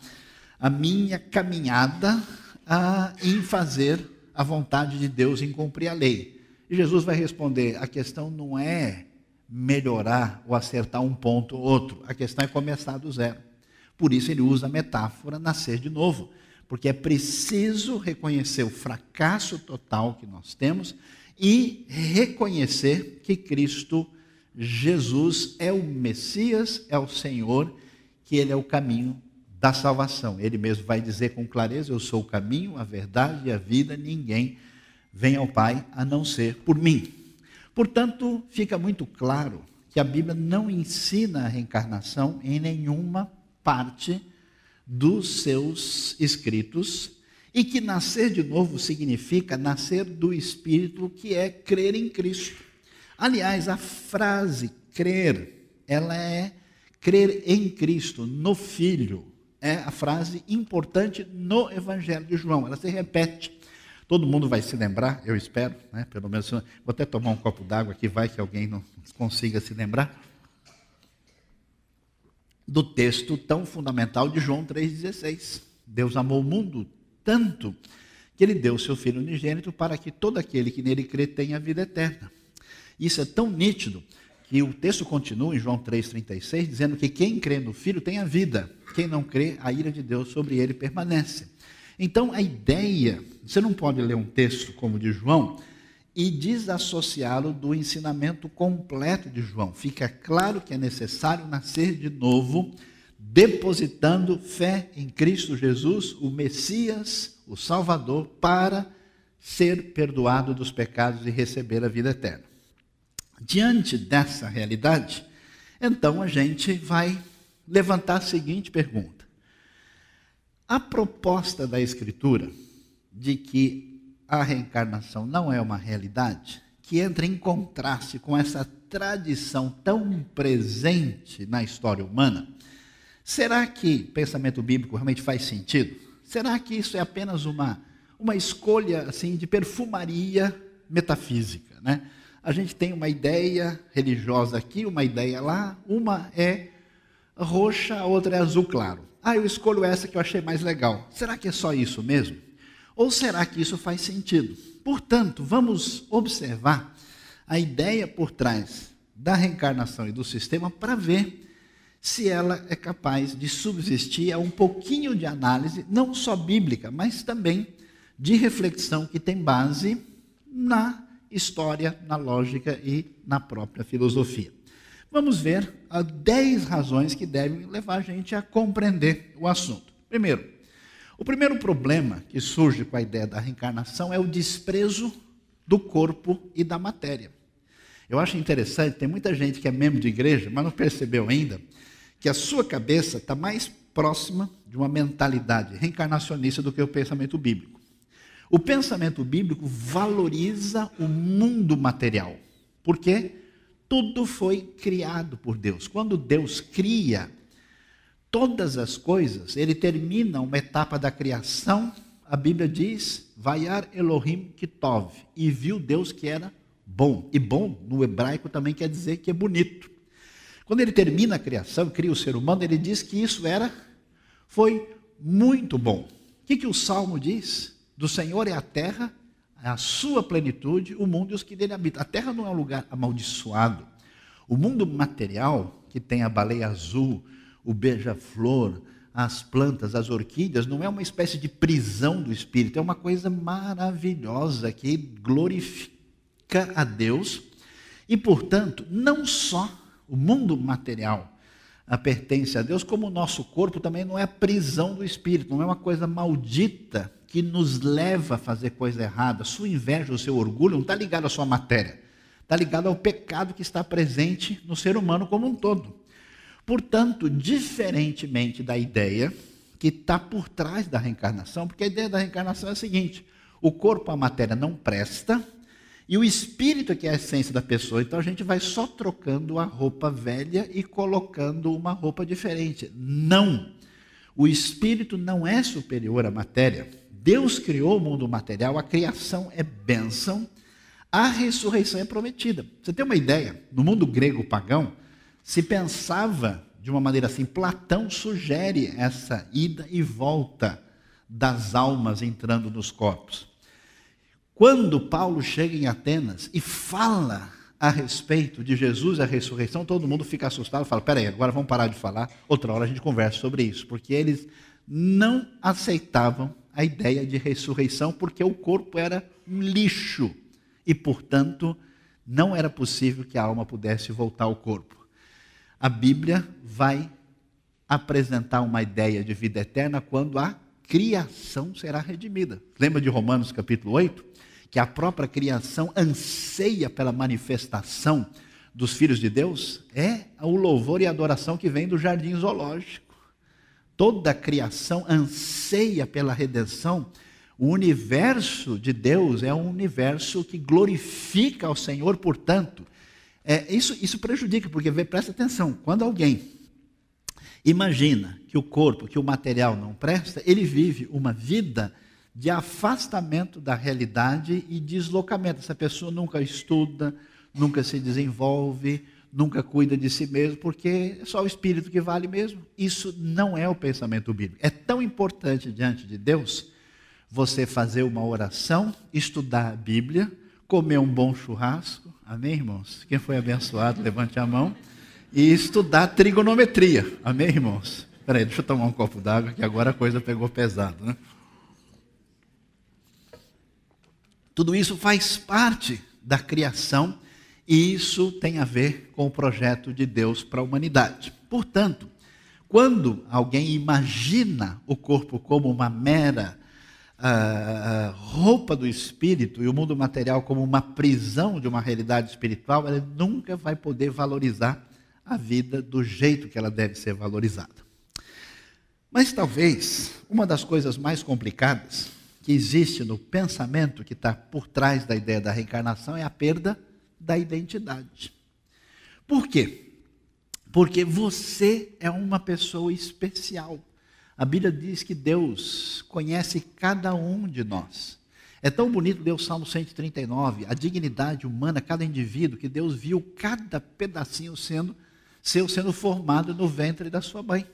a 0.58 0.70
minha 0.70 1.18
caminhada 1.18 2.22
a, 2.66 3.12
em 3.22 3.42
fazer 3.42 4.00
a 4.34 4.42
vontade 4.42 4.98
de 4.98 5.08
Deus, 5.08 5.42
em 5.42 5.52
cumprir 5.52 5.88
a 5.88 5.92
lei? 5.92 6.40
E 6.68 6.76
Jesus 6.76 7.04
vai 7.04 7.16
responder: 7.16 7.76
a 7.76 7.86
questão 7.86 8.30
não 8.30 8.58
é 8.58 9.06
melhorar 9.48 10.42
ou 10.46 10.54
acertar 10.54 11.02
um 11.02 11.14
ponto 11.14 11.56
ou 11.56 11.62
outro, 11.62 12.02
a 12.06 12.14
questão 12.14 12.44
é 12.44 12.48
começar 12.48 12.98
do 12.98 13.10
zero. 13.12 13.38
Por 13.96 14.12
isso 14.12 14.30
ele 14.30 14.40
usa 14.40 14.66
a 14.66 14.68
metáfora 14.68 15.38
nascer 15.38 15.78
de 15.78 15.88
novo, 15.88 16.30
porque 16.66 16.88
é 16.88 16.92
preciso 16.92 17.96
reconhecer 17.96 18.64
o 18.64 18.70
fracasso 18.70 19.58
total 19.58 20.14
que 20.14 20.26
nós 20.26 20.54
temos 20.54 20.94
e 21.38 21.84
reconhecer 21.88 23.20
que 23.22 23.36
Cristo 23.36 24.06
Jesus 24.56 25.56
é 25.58 25.72
o 25.72 25.82
Messias, 25.82 26.86
é 26.88 26.98
o 26.98 27.08
Senhor, 27.08 27.74
que 28.24 28.36
ele 28.36 28.52
é 28.52 28.56
o 28.56 28.62
caminho 28.62 29.20
da 29.64 29.72
salvação. 29.72 30.38
Ele 30.38 30.58
mesmo 30.58 30.84
vai 30.84 31.00
dizer 31.00 31.30
com 31.30 31.46
clareza: 31.46 31.90
Eu 31.90 31.98
sou 31.98 32.20
o 32.20 32.24
caminho, 32.24 32.76
a 32.76 32.84
verdade 32.84 33.48
e 33.48 33.50
a 33.50 33.56
vida, 33.56 33.96
ninguém 33.96 34.58
vem 35.10 35.36
ao 35.36 35.48
Pai 35.48 35.86
a 35.92 36.04
não 36.04 36.22
ser 36.22 36.56
por 36.56 36.76
mim. 36.76 37.10
Portanto, 37.74 38.44
fica 38.50 38.76
muito 38.76 39.06
claro 39.06 39.64
que 39.90 39.98
a 39.98 40.04
Bíblia 40.04 40.34
não 40.34 40.70
ensina 40.70 41.46
a 41.46 41.48
reencarnação 41.48 42.38
em 42.44 42.60
nenhuma 42.60 43.32
parte 43.62 44.20
dos 44.86 45.40
seus 45.40 46.14
escritos 46.20 47.12
e 47.54 47.64
que 47.64 47.80
nascer 47.80 48.34
de 48.34 48.42
novo 48.42 48.78
significa 48.78 49.56
nascer 49.56 50.04
do 50.04 50.34
Espírito, 50.34 51.08
que 51.08 51.32
é 51.32 51.48
crer 51.48 51.94
em 51.94 52.10
Cristo. 52.10 52.62
Aliás, 53.16 53.66
a 53.66 53.78
frase 53.78 54.70
crer, 54.92 55.70
ela 55.88 56.14
é 56.14 56.52
crer 57.00 57.44
em 57.46 57.70
Cristo, 57.70 58.26
no 58.26 58.54
Filho. 58.54 59.32
É 59.64 59.76
a 59.76 59.90
frase 59.90 60.44
importante 60.46 61.26
no 61.32 61.72
Evangelho 61.72 62.26
de 62.26 62.36
João. 62.36 62.66
Ela 62.66 62.76
se 62.76 62.86
repete. 62.90 63.50
Todo 64.06 64.26
mundo 64.26 64.46
vai 64.46 64.60
se 64.60 64.76
lembrar, 64.76 65.22
eu 65.24 65.34
espero, 65.34 65.74
né? 65.90 66.06
pelo 66.10 66.28
menos. 66.28 66.50
Vou 66.50 66.62
até 66.88 67.06
tomar 67.06 67.30
um 67.30 67.36
copo 67.36 67.64
d'água 67.64 67.94
aqui, 67.94 68.06
vai 68.06 68.28
que 68.28 68.38
alguém 68.38 68.66
não 68.66 68.84
consiga 69.16 69.62
se 69.62 69.72
lembrar. 69.72 70.22
Do 72.68 72.82
texto 72.82 73.38
tão 73.38 73.64
fundamental 73.64 74.28
de 74.28 74.38
João 74.38 74.66
3,16. 74.66 75.62
Deus 75.86 76.14
amou 76.14 76.40
o 76.40 76.44
mundo 76.44 76.86
tanto 77.24 77.74
que 78.36 78.44
ele 78.44 78.54
deu 78.54 78.74
o 78.74 78.78
seu 78.78 78.94
Filho 78.94 79.22
unigênito 79.22 79.72
para 79.72 79.96
que 79.96 80.10
todo 80.10 80.36
aquele 80.36 80.70
que 80.70 80.82
nele 80.82 81.04
crê 81.04 81.26
tenha 81.26 81.58
vida 81.58 81.80
eterna. 81.80 82.30
Isso 83.00 83.18
é 83.22 83.24
tão 83.24 83.48
nítido 83.50 84.02
que 84.48 84.62
o 84.62 84.72
texto 84.72 85.04
continua 85.04 85.54
em 85.54 85.58
João 85.58 85.78
3,36, 85.78 86.66
dizendo 86.66 86.96
que 86.96 87.08
quem 87.08 87.40
crê 87.40 87.58
no 87.58 87.72
Filho 87.72 88.00
tem 88.00 88.18
a 88.18 88.24
vida, 88.24 88.70
quem 88.94 89.06
não 89.06 89.22
crê, 89.22 89.56
a 89.60 89.72
ira 89.72 89.90
de 89.90 90.02
Deus 90.02 90.28
sobre 90.28 90.58
ele 90.58 90.74
permanece. 90.74 91.48
Então, 91.98 92.32
a 92.32 92.42
ideia, 92.42 93.22
você 93.44 93.60
não 93.60 93.72
pode 93.72 94.00
ler 94.02 94.14
um 94.14 94.24
texto 94.24 94.72
como 94.74 94.96
o 94.96 94.98
de 94.98 95.12
João 95.12 95.56
e 96.14 96.30
desassociá-lo 96.30 97.52
do 97.52 97.74
ensinamento 97.74 98.48
completo 98.48 99.28
de 99.28 99.42
João. 99.42 99.72
Fica 99.72 100.08
claro 100.08 100.60
que 100.60 100.74
é 100.74 100.78
necessário 100.78 101.46
nascer 101.46 101.96
de 101.96 102.10
novo, 102.10 102.72
depositando 103.18 104.38
fé 104.38 104.90
em 104.96 105.08
Cristo 105.08 105.56
Jesus, 105.56 106.12
o 106.20 106.30
Messias, 106.30 107.38
o 107.46 107.56
Salvador, 107.56 108.26
para 108.40 108.86
ser 109.40 109.92
perdoado 109.92 110.54
dos 110.54 110.70
pecados 110.70 111.26
e 111.26 111.30
receber 111.30 111.84
a 111.84 111.88
vida 111.88 112.10
eterna. 112.10 112.53
Diante 113.40 113.98
dessa 113.98 114.48
realidade, 114.48 115.24
então 115.80 116.22
a 116.22 116.26
gente 116.26 116.72
vai 116.74 117.20
levantar 117.66 118.16
a 118.16 118.20
seguinte 118.20 118.70
pergunta: 118.70 119.24
a 120.68 120.78
proposta 120.78 121.66
da 121.66 121.80
Escritura 121.80 122.50
de 123.12 123.36
que 123.36 124.00
a 124.26 124.42
reencarnação 124.42 125.26
não 125.26 125.52
é 125.52 125.60
uma 125.60 125.76
realidade, 125.76 126.62
que 126.82 126.98
entra 126.98 127.24
em 127.24 127.36
contraste 127.36 128.18
com 128.18 128.36
essa 128.36 128.64
tradição 128.88 129.70
tão 129.82 130.24
presente 130.34 131.46
na 131.46 131.62
história 131.62 132.04
humana, 132.04 132.48
será 133.22 133.66
que 133.66 133.98
pensamento 133.98 134.62
bíblico 134.62 134.96
realmente 134.96 135.22
faz 135.22 135.44
sentido? 135.44 135.96
Será 136.22 136.58
que 136.58 136.74
isso 136.74 136.96
é 136.96 137.00
apenas 137.00 137.44
uma, 137.44 137.80
uma 138.18 138.34
escolha 138.34 139.02
assim 139.02 139.36
de 139.36 139.46
perfumaria 139.46 140.54
metafísica, 140.88 141.80
né? 141.82 142.02
A 142.44 142.52
gente 142.52 142.76
tem 142.76 142.92
uma 142.92 143.08
ideia 143.08 143.80
religiosa 143.92 144.58
aqui, 144.58 144.84
uma 144.84 145.02
ideia 145.02 145.40
lá, 145.40 145.78
uma 145.88 146.30
é 146.36 146.68
roxa, 147.34 147.98
a 147.98 148.04
outra 148.04 148.36
é 148.36 148.38
azul 148.38 148.64
claro. 148.64 149.02
Ah, 149.22 149.34
eu 149.34 149.46
escolho 149.46 149.82
essa 149.82 150.06
que 150.06 150.16
eu 150.16 150.20
achei 150.20 150.42
mais 150.42 150.60
legal. 150.60 151.08
Será 151.10 151.38
que 151.38 151.48
é 151.48 151.52
só 151.52 151.72
isso 151.72 152.02
mesmo? 152.02 152.36
Ou 152.94 153.10
será 153.10 153.46
que 153.46 153.62
isso 153.62 153.78
faz 153.78 154.02
sentido? 154.02 154.54
Portanto, 154.84 155.42
vamos 155.42 156.04
observar 156.10 156.94
a 157.46 157.58
ideia 157.58 158.06
por 158.06 158.30
trás 158.30 158.90
da 159.16 159.34
reencarnação 159.34 160.06
e 160.06 160.12
do 160.12 160.22
sistema 160.22 160.70
para 160.70 160.94
ver 160.94 161.40
se 161.98 162.28
ela 162.28 162.62
é 162.68 162.76
capaz 162.76 163.34
de 163.34 163.48
subsistir 163.48 164.30
a 164.30 164.38
um 164.38 164.50
pouquinho 164.50 165.16
de 165.16 165.24
análise, 165.24 165.86
não 165.88 166.12
só 166.12 166.36
bíblica, 166.36 166.90
mas 166.90 167.22
também 167.22 167.66
de 168.18 168.36
reflexão 168.36 169.06
que 169.06 169.18
tem 169.18 169.42
base 169.42 170.02
na 170.46 171.03
história, 171.34 171.98
na 172.06 172.16
lógica 172.16 172.80
e 172.82 173.16
na 173.26 173.40
própria 173.40 173.84
filosofia. 173.84 174.52
Vamos 175.10 175.40
ver 175.40 175.72
as 175.90 176.04
10 176.04 176.64
razões 176.64 177.14
que 177.14 177.26
devem 177.26 177.66
levar 177.66 177.96
a 177.96 178.00
gente 178.00 178.34
a 178.34 178.42
compreender 178.42 179.34
o 179.38 179.46
assunto. 179.46 179.92
Primeiro, 180.08 180.44
o 181.18 181.24
primeiro 181.24 181.56
problema 181.58 182.22
que 182.28 182.40
surge 182.40 182.84
com 182.84 182.96
a 182.96 183.02
ideia 183.02 183.26
da 183.26 183.38
reencarnação 183.38 184.12
é 184.12 184.18
o 184.18 184.26
desprezo 184.26 185.12
do 185.66 185.78
corpo 185.78 186.40
e 186.54 186.64
da 186.64 186.78
matéria. 186.78 187.30
Eu 188.08 188.18
acho 188.18 188.36
interessante, 188.36 188.98
tem 188.98 189.08
muita 189.08 189.34
gente 189.34 189.60
que 189.60 189.68
é 189.68 189.72
membro 189.72 190.00
de 190.00 190.08
igreja, 190.08 190.50
mas 190.52 190.64
não 190.64 190.70
percebeu 190.70 191.28
ainda, 191.28 191.60
que 192.20 192.28
a 192.28 192.34
sua 192.34 192.64
cabeça 192.64 193.18
está 193.18 193.34
mais 193.34 193.68
próxima 193.92 194.50
de 194.66 194.76
uma 194.76 194.88
mentalidade 194.88 195.76
reencarnacionista 195.76 196.60
do 196.60 196.72
que 196.72 196.82
o 196.82 196.88
pensamento 196.88 197.38
bíblico. 197.38 197.80
O 198.50 198.58
pensamento 198.58 199.24
bíblico 199.24 199.66
valoriza 199.66 200.90
o 200.98 201.04
mundo 201.04 201.76
material, 201.76 202.36
porque 202.82 203.32
tudo 203.88 204.26
foi 204.26 204.62
criado 204.62 205.36
por 205.36 205.56
Deus. 205.56 205.86
Quando 205.88 206.16
Deus 206.16 206.60
cria 206.60 207.30
todas 208.30 208.76
as 208.76 208.96
coisas, 208.96 209.56
ele 209.56 209.74
termina 209.74 210.40
uma 210.40 210.58
etapa 210.58 210.98
da 210.98 211.10
criação, 211.10 211.92
a 212.26 212.36
Bíblia 212.36 212.68
diz, 212.68 213.32
Vaiar 213.36 213.88
Elohim 213.94 214.52
Kitov, 214.56 215.12
e 215.36 215.50
viu 215.50 215.78
Deus 215.78 216.10
que 216.10 216.28
era 216.28 216.52
bom. 216.86 217.28
E 217.32 217.38
bom, 217.38 217.78
no 217.88 218.02
hebraico, 218.02 218.48
também 218.48 218.74
quer 218.74 218.88
dizer 218.88 219.18
que 219.18 219.30
é 219.30 219.34
bonito. 219.34 219.90
Quando 220.64 220.80
ele 220.80 220.92
termina 220.92 221.36
a 221.36 221.38
criação, 221.38 221.90
cria 221.90 222.10
o 222.10 222.16
ser 222.16 222.36
humano, 222.36 222.64
ele 222.64 222.78
diz 222.78 223.02
que 223.02 223.22
isso 223.22 223.46
era, 223.46 223.72
foi 224.48 224.88
muito 225.20 225.76
bom. 225.76 226.08
O 226.42 226.46
que, 226.46 226.56
que 226.56 226.66
o 226.66 226.74
Salmo 226.74 227.20
diz? 227.20 227.73
Do 227.96 228.08
Senhor 228.08 228.48
é 228.48 228.52
a 228.52 228.60
terra, 228.60 229.12
é 229.62 229.68
a 229.68 229.76
sua 229.76 230.22
plenitude, 230.22 230.94
o 230.94 231.06
mundo 231.06 231.32
e 231.32 231.34
os 231.34 231.42
que 231.42 231.54
dele 231.54 231.72
habitam. 231.72 232.02
A 232.02 232.04
terra 232.04 232.32
não 232.32 232.46
é 232.46 232.50
um 232.50 232.54
lugar 232.54 232.86
amaldiçoado. 232.90 233.86
O 234.48 234.56
mundo 234.56 234.86
material, 234.86 235.84
que 235.88 236.00
tem 236.00 236.22
a 236.22 236.28
baleia 236.28 236.68
azul, 236.68 237.24
o 237.64 237.72
beija-flor, 237.72 238.82
as 239.14 239.42
plantas, 239.42 239.94
as 239.94 240.10
orquídeas, 240.10 240.66
não 240.66 240.82
é 240.82 240.88
uma 240.88 241.00
espécie 241.00 241.38
de 241.38 241.48
prisão 241.48 242.20
do 242.20 242.32
espírito, 242.32 242.78
é 242.78 242.82
uma 242.82 242.96
coisa 242.96 243.30
maravilhosa 243.30 244.72
que 244.72 244.96
glorifica 244.96 246.72
a 246.74 246.82
Deus. 246.82 247.42
E, 248.08 248.16
portanto, 248.16 248.84
não 248.90 249.24
só 249.24 249.70
o 250.08 250.16
mundo 250.16 250.56
material 250.56 251.30
pertence 252.02 252.58
a 252.58 252.62
Deus, 252.62 252.82
como 252.82 253.06
o 253.06 253.10
nosso 253.10 253.44
corpo 253.44 253.78
também 253.78 254.04
não 254.04 254.18
é 254.18 254.26
prisão 254.26 254.94
do 254.94 255.04
espírito, 255.04 255.50
não 255.50 255.62
é 255.62 255.66
uma 255.66 255.76
coisa 255.76 256.06
maldita 256.06 257.12
que 257.34 257.42
nos 257.42 257.80
leva 257.80 258.36
a 258.36 258.38
fazer 258.38 258.70
coisa 258.70 259.02
errada. 259.02 259.42
Sua 259.42 259.68
inveja, 259.68 260.12
o 260.12 260.18
seu 260.18 260.36
orgulho 260.36 260.74
não 260.74 260.82
está 260.82 260.94
ligado 260.94 261.26
à 261.26 261.28
sua 261.28 261.44
matéria, 261.44 261.98
está 262.40 262.54
ligado 262.54 262.86
ao 262.86 262.94
pecado 262.94 263.52
que 263.52 263.60
está 263.60 263.82
presente 263.82 264.60
no 264.64 264.76
ser 264.76 264.96
humano 264.96 265.26
como 265.26 265.44
um 265.44 265.56
todo. 265.56 265.92
Portanto, 266.64 267.28
diferentemente 267.28 268.62
da 268.62 268.78
ideia 268.78 269.34
que 269.80 269.88
está 269.88 270.16
por 270.16 270.48
trás 270.48 270.86
da 270.86 270.96
reencarnação, 270.96 271.66
porque 271.66 271.82
a 271.82 271.88
ideia 271.88 272.08
da 272.08 272.18
reencarnação 272.18 272.68
é 272.68 272.72
a 272.72 272.76
seguinte: 272.76 273.26
o 273.60 273.72
corpo, 273.72 274.12
a 274.12 274.16
matéria 274.16 274.54
não 274.54 274.72
presta, 274.72 275.44
e 276.08 276.16
o 276.16 276.22
espírito 276.22 276.94
que 276.94 277.08
é 277.08 277.10
a 277.10 277.14
essência 277.14 277.52
da 277.52 277.60
pessoa. 277.60 278.00
Então 278.00 278.20
a 278.20 278.22
gente 278.22 278.44
vai 278.44 278.60
só 278.60 278.86
trocando 278.86 279.58
a 279.58 279.64
roupa 279.64 280.08
velha 280.08 280.70
e 280.72 280.84
colocando 280.84 281.74
uma 281.74 281.90
roupa 281.90 282.24
diferente. 282.24 282.92
Não! 282.94 283.72
O 284.36 284.46
espírito 284.46 285.18
não 285.18 285.44
é 285.44 285.64
superior 285.64 286.24
à 286.24 286.30
matéria. 286.30 287.02
Deus 287.24 287.58
criou 287.58 287.96
o 287.96 288.00
mundo 288.00 288.28
material, 288.28 288.76
a 288.76 288.82
criação 288.82 289.50
é 289.56 289.62
bênção, 289.62 290.46
a 291.10 291.26
ressurreição 291.26 291.98
é 291.98 292.04
prometida. 292.04 292.66
Você 292.82 292.92
tem 292.92 293.02
uma 293.02 293.16
ideia? 293.16 293.62
No 293.72 293.82
mundo 293.82 294.06
grego 294.06 294.44
pagão, 294.44 294.92
se 295.42 295.62
pensava 295.62 296.62
de 296.82 296.90
uma 296.90 297.00
maneira 297.00 297.26
assim, 297.26 297.46
Platão 297.46 298.10
sugere 298.10 298.92
essa 298.98 299.48
ida 299.54 299.86
e 299.90 300.02
volta 300.02 300.82
das 301.26 301.74
almas 301.74 302.20
entrando 302.20 302.70
nos 302.70 302.90
corpos. 302.90 303.48
Quando 304.54 305.00
Paulo 305.00 305.40
chega 305.40 305.74
em 305.74 305.86
Atenas 305.86 306.50
e 306.52 306.60
fala 306.60 307.50
a 307.80 307.88
respeito 307.88 308.62
de 308.62 308.76
Jesus 308.76 309.16
e 309.16 309.22
a 309.22 309.24
ressurreição, 309.24 309.82
todo 309.82 310.06
mundo 310.06 310.24
fica 310.24 310.48
assustado 310.48 310.84
e 310.84 310.88
fala: 310.88 311.00
peraí, 311.00 311.26
agora 311.26 311.50
vamos 311.50 311.68
parar 311.68 311.86
de 311.86 311.94
falar, 311.94 312.28
outra 312.46 312.70
hora 312.70 312.84
a 312.84 312.86
gente 312.86 313.00
conversa 313.00 313.38
sobre 313.38 313.62
isso, 313.62 313.86
porque 313.86 314.12
eles 314.12 314.46
não 314.86 315.48
aceitavam 315.62 316.54
a 316.74 316.84
ideia 316.84 317.26
de 317.26 317.36
ressurreição, 317.36 318.12
porque 318.12 318.42
o 318.42 318.54
corpo 318.54 318.98
era 318.98 319.28
um 319.48 319.60
lixo 319.60 320.34
e, 320.86 320.94
portanto, 320.94 321.76
não 322.26 322.54
era 322.54 322.68
possível 322.68 323.24
que 323.24 323.38
a 323.38 323.42
alma 323.42 323.64
pudesse 323.64 324.12
voltar 324.12 324.44
ao 324.44 324.56
corpo. 324.56 325.06
A 325.78 325.88
Bíblia 325.88 326.46
vai 326.62 327.10
apresentar 327.88 328.62
uma 328.62 328.82
ideia 328.82 329.22
de 329.22 329.34
vida 329.34 329.60
eterna 329.60 330.00
quando 330.00 330.38
a 330.38 330.58
criação 330.86 331.74
será 331.74 332.00
redimida. 332.00 332.62
Lembra 332.78 333.00
de 333.00 333.08
Romanos 333.08 333.52
capítulo 333.52 333.94
8? 333.94 334.34
que 334.74 334.80
a 334.80 334.86
própria 334.88 335.28
criação 335.28 335.92
anseia 335.96 336.90
pela 336.90 337.12
manifestação 337.12 338.26
dos 338.74 338.92
filhos 338.92 339.20
de 339.20 339.30
Deus, 339.30 339.84
é 339.94 340.22
o 340.40 340.56
louvor 340.56 341.00
e 341.00 341.06
adoração 341.06 341.56
que 341.56 341.70
vem 341.70 341.86
do 341.86 341.96
jardim 341.96 342.34
zoológico. 342.34 343.03
Toda 343.96 344.30
a 344.30 344.34
criação 344.34 345.04
anseia 345.08 346.06
pela 346.06 346.32
redenção. 346.32 347.10
O 347.58 347.68
universo 347.68 348.78
de 348.78 348.92
Deus 348.92 349.42
é 349.42 349.54
um 349.54 349.68
universo 349.68 350.42
que 350.42 350.58
glorifica 350.58 351.68
ao 351.68 351.76
Senhor, 351.76 352.16
portanto, 352.16 352.84
é, 353.44 353.72
isso, 353.72 353.96
isso 354.00 354.18
prejudica, 354.18 354.68
porque 354.68 354.90
presta 354.90 355.30
atenção, 355.30 355.72
quando 355.84 356.02
alguém 356.02 356.54
imagina 357.64 358.40
que 358.48 358.58
o 358.58 358.62
corpo, 358.62 359.06
que 359.06 359.18
o 359.18 359.22
material 359.22 359.76
não 359.76 359.94
presta, 359.94 360.42
ele 360.44 360.64
vive 360.64 361.08
uma 361.10 361.32
vida 361.32 361.92
de 362.34 362.50
afastamento 362.50 363.60
da 363.60 363.74
realidade 363.74 364.64
e 364.68 364.80
deslocamento. 364.80 365.60
Essa 365.60 365.74
pessoa 365.74 366.10
nunca 366.10 366.40
estuda, 366.40 367.14
nunca 367.54 367.84
se 367.84 368.00
desenvolve, 368.00 369.04
nunca 369.34 369.62
cuida 369.62 369.96
de 369.96 370.08
si 370.08 370.26
mesmo, 370.26 370.56
porque 370.56 371.18
é 371.20 371.24
só 371.24 371.42
o 371.42 371.46
espírito 371.46 371.90
que 371.90 372.00
vale 372.00 372.28
mesmo. 372.28 372.62
Isso 372.78 373.14
não 373.18 373.58
é 373.58 373.68
o 373.68 373.74
pensamento 373.74 374.32
bíblico. 374.32 374.64
É 374.64 374.70
tão 374.70 375.02
importante 375.02 375.72
diante 375.72 376.06
de 376.06 376.16
Deus 376.16 376.72
você 377.28 377.66
fazer 377.66 378.04
uma 378.04 378.24
oração, 378.24 378.94
estudar 379.12 379.72
a 379.72 379.76
Bíblia, 379.76 380.30
comer 380.68 380.98
um 380.98 381.06
bom 381.06 381.34
churrasco. 381.34 382.14
Amém, 382.24 382.52
irmãos? 382.52 383.04
Quem 383.08 383.18
foi 383.18 383.36
abençoado, 383.36 384.00
levante 384.00 384.38
a 384.38 384.46
mão. 384.46 384.74
E 385.32 385.52
estudar 385.52 386.06
trigonometria. 386.08 387.18
Amém, 387.24 387.48
irmãos? 387.48 388.06
Peraí, 388.24 388.44
deixa 388.44 388.60
eu 388.60 388.64
tomar 388.64 388.84
um 388.84 388.92
copo 388.92 389.20
d'água, 389.20 389.52
que 389.52 389.64
agora 389.64 389.90
a 389.90 389.94
coisa 389.94 390.20
pegou 390.20 390.48
pesado, 390.48 391.04
né? 391.04 391.16
Tudo 394.54 394.76
isso 394.76 394.96
faz 394.96 395.36
parte 395.36 396.00
da 396.22 396.38
criação 396.38 397.18
e 397.66 397.94
isso 397.94 398.30
tem 398.32 398.58
a 398.58 398.64
ver 398.64 399.10
com 399.14 399.26
o 399.26 399.30
projeto 399.30 399.92
de 399.92 400.04
Deus 400.04 400.44
para 400.44 400.60
a 400.60 400.64
humanidade. 400.64 401.32
Portanto, 401.48 402.08
quando 402.68 403.24
alguém 403.30 403.70
imagina 403.70 404.80
o 404.86 404.96
corpo 404.96 405.38
como 405.38 405.70
uma 405.70 405.88
mera 405.88 406.58
uh, 407.18 408.12
roupa 408.16 408.76
do 408.76 408.86
espírito 408.86 409.62
e 409.62 409.68
o 409.68 409.72
mundo 409.72 409.96
material 409.96 410.42
como 410.42 410.62
uma 410.62 410.82
prisão 410.82 411.60
de 411.60 411.68
uma 411.68 411.80
realidade 411.80 412.30
espiritual, 412.30 412.86
ela 412.86 413.00
nunca 413.16 413.56
vai 413.56 413.76
poder 413.76 414.10
valorizar 414.10 414.86
a 415.24 415.36
vida 415.36 415.80
do 415.80 416.02
jeito 416.04 416.48
que 416.48 416.58
ela 416.58 416.70
deve 416.70 416.96
ser 416.96 417.14
valorizada. 417.14 417.84
Mas 419.10 419.32
talvez 419.32 420.12
uma 420.28 420.46
das 420.46 420.64
coisas 420.64 420.98
mais 420.98 421.22
complicadas 421.22 422.10
que 422.42 422.52
existe 422.52 423.04
no 423.04 423.16
pensamento 423.16 424.04
que 424.04 424.12
está 424.12 424.34
por 424.34 424.66
trás 424.66 425.06
da 425.06 425.16
ideia 425.16 425.40
da 425.40 425.52
reencarnação 425.52 426.16
é 426.16 426.22
a 426.22 426.28
perda 426.28 426.78
da 427.24 427.38
identidade. 427.38 428.32
Por 429.26 429.48
quê? 429.48 429.92
Porque 430.70 431.04
você 431.04 431.92
é 432.00 432.10
uma 432.10 432.38
pessoa 432.38 432.92
especial. 432.92 433.78
A 434.36 434.44
Bíblia 434.44 434.72
diz 434.72 435.02
que 435.02 435.14
Deus 435.14 436.02
conhece 436.02 436.60
cada 436.60 437.14
um 437.14 437.48
de 437.48 437.62
nós. 437.62 438.18
É 438.60 438.70
tão 438.70 438.90
bonito 438.90 439.22
ler 439.22 439.32
o 439.32 439.38
Salmo 439.38 439.66
139, 439.66 440.66
a 440.66 440.74
dignidade 440.74 441.46
humana, 441.46 441.80
cada 441.80 442.04
indivíduo, 442.04 442.58
que 442.58 442.68
Deus 442.68 442.94
viu 442.94 443.20
cada 443.36 443.80
pedacinho 443.80 444.56
sendo 444.56 444.96
seu 445.42 445.68
sendo 445.68 445.92
formado 445.92 446.54
no 446.54 446.66
ventre 446.66 447.10
da 447.10 447.20
sua 447.20 447.42
mãe. 447.42 447.66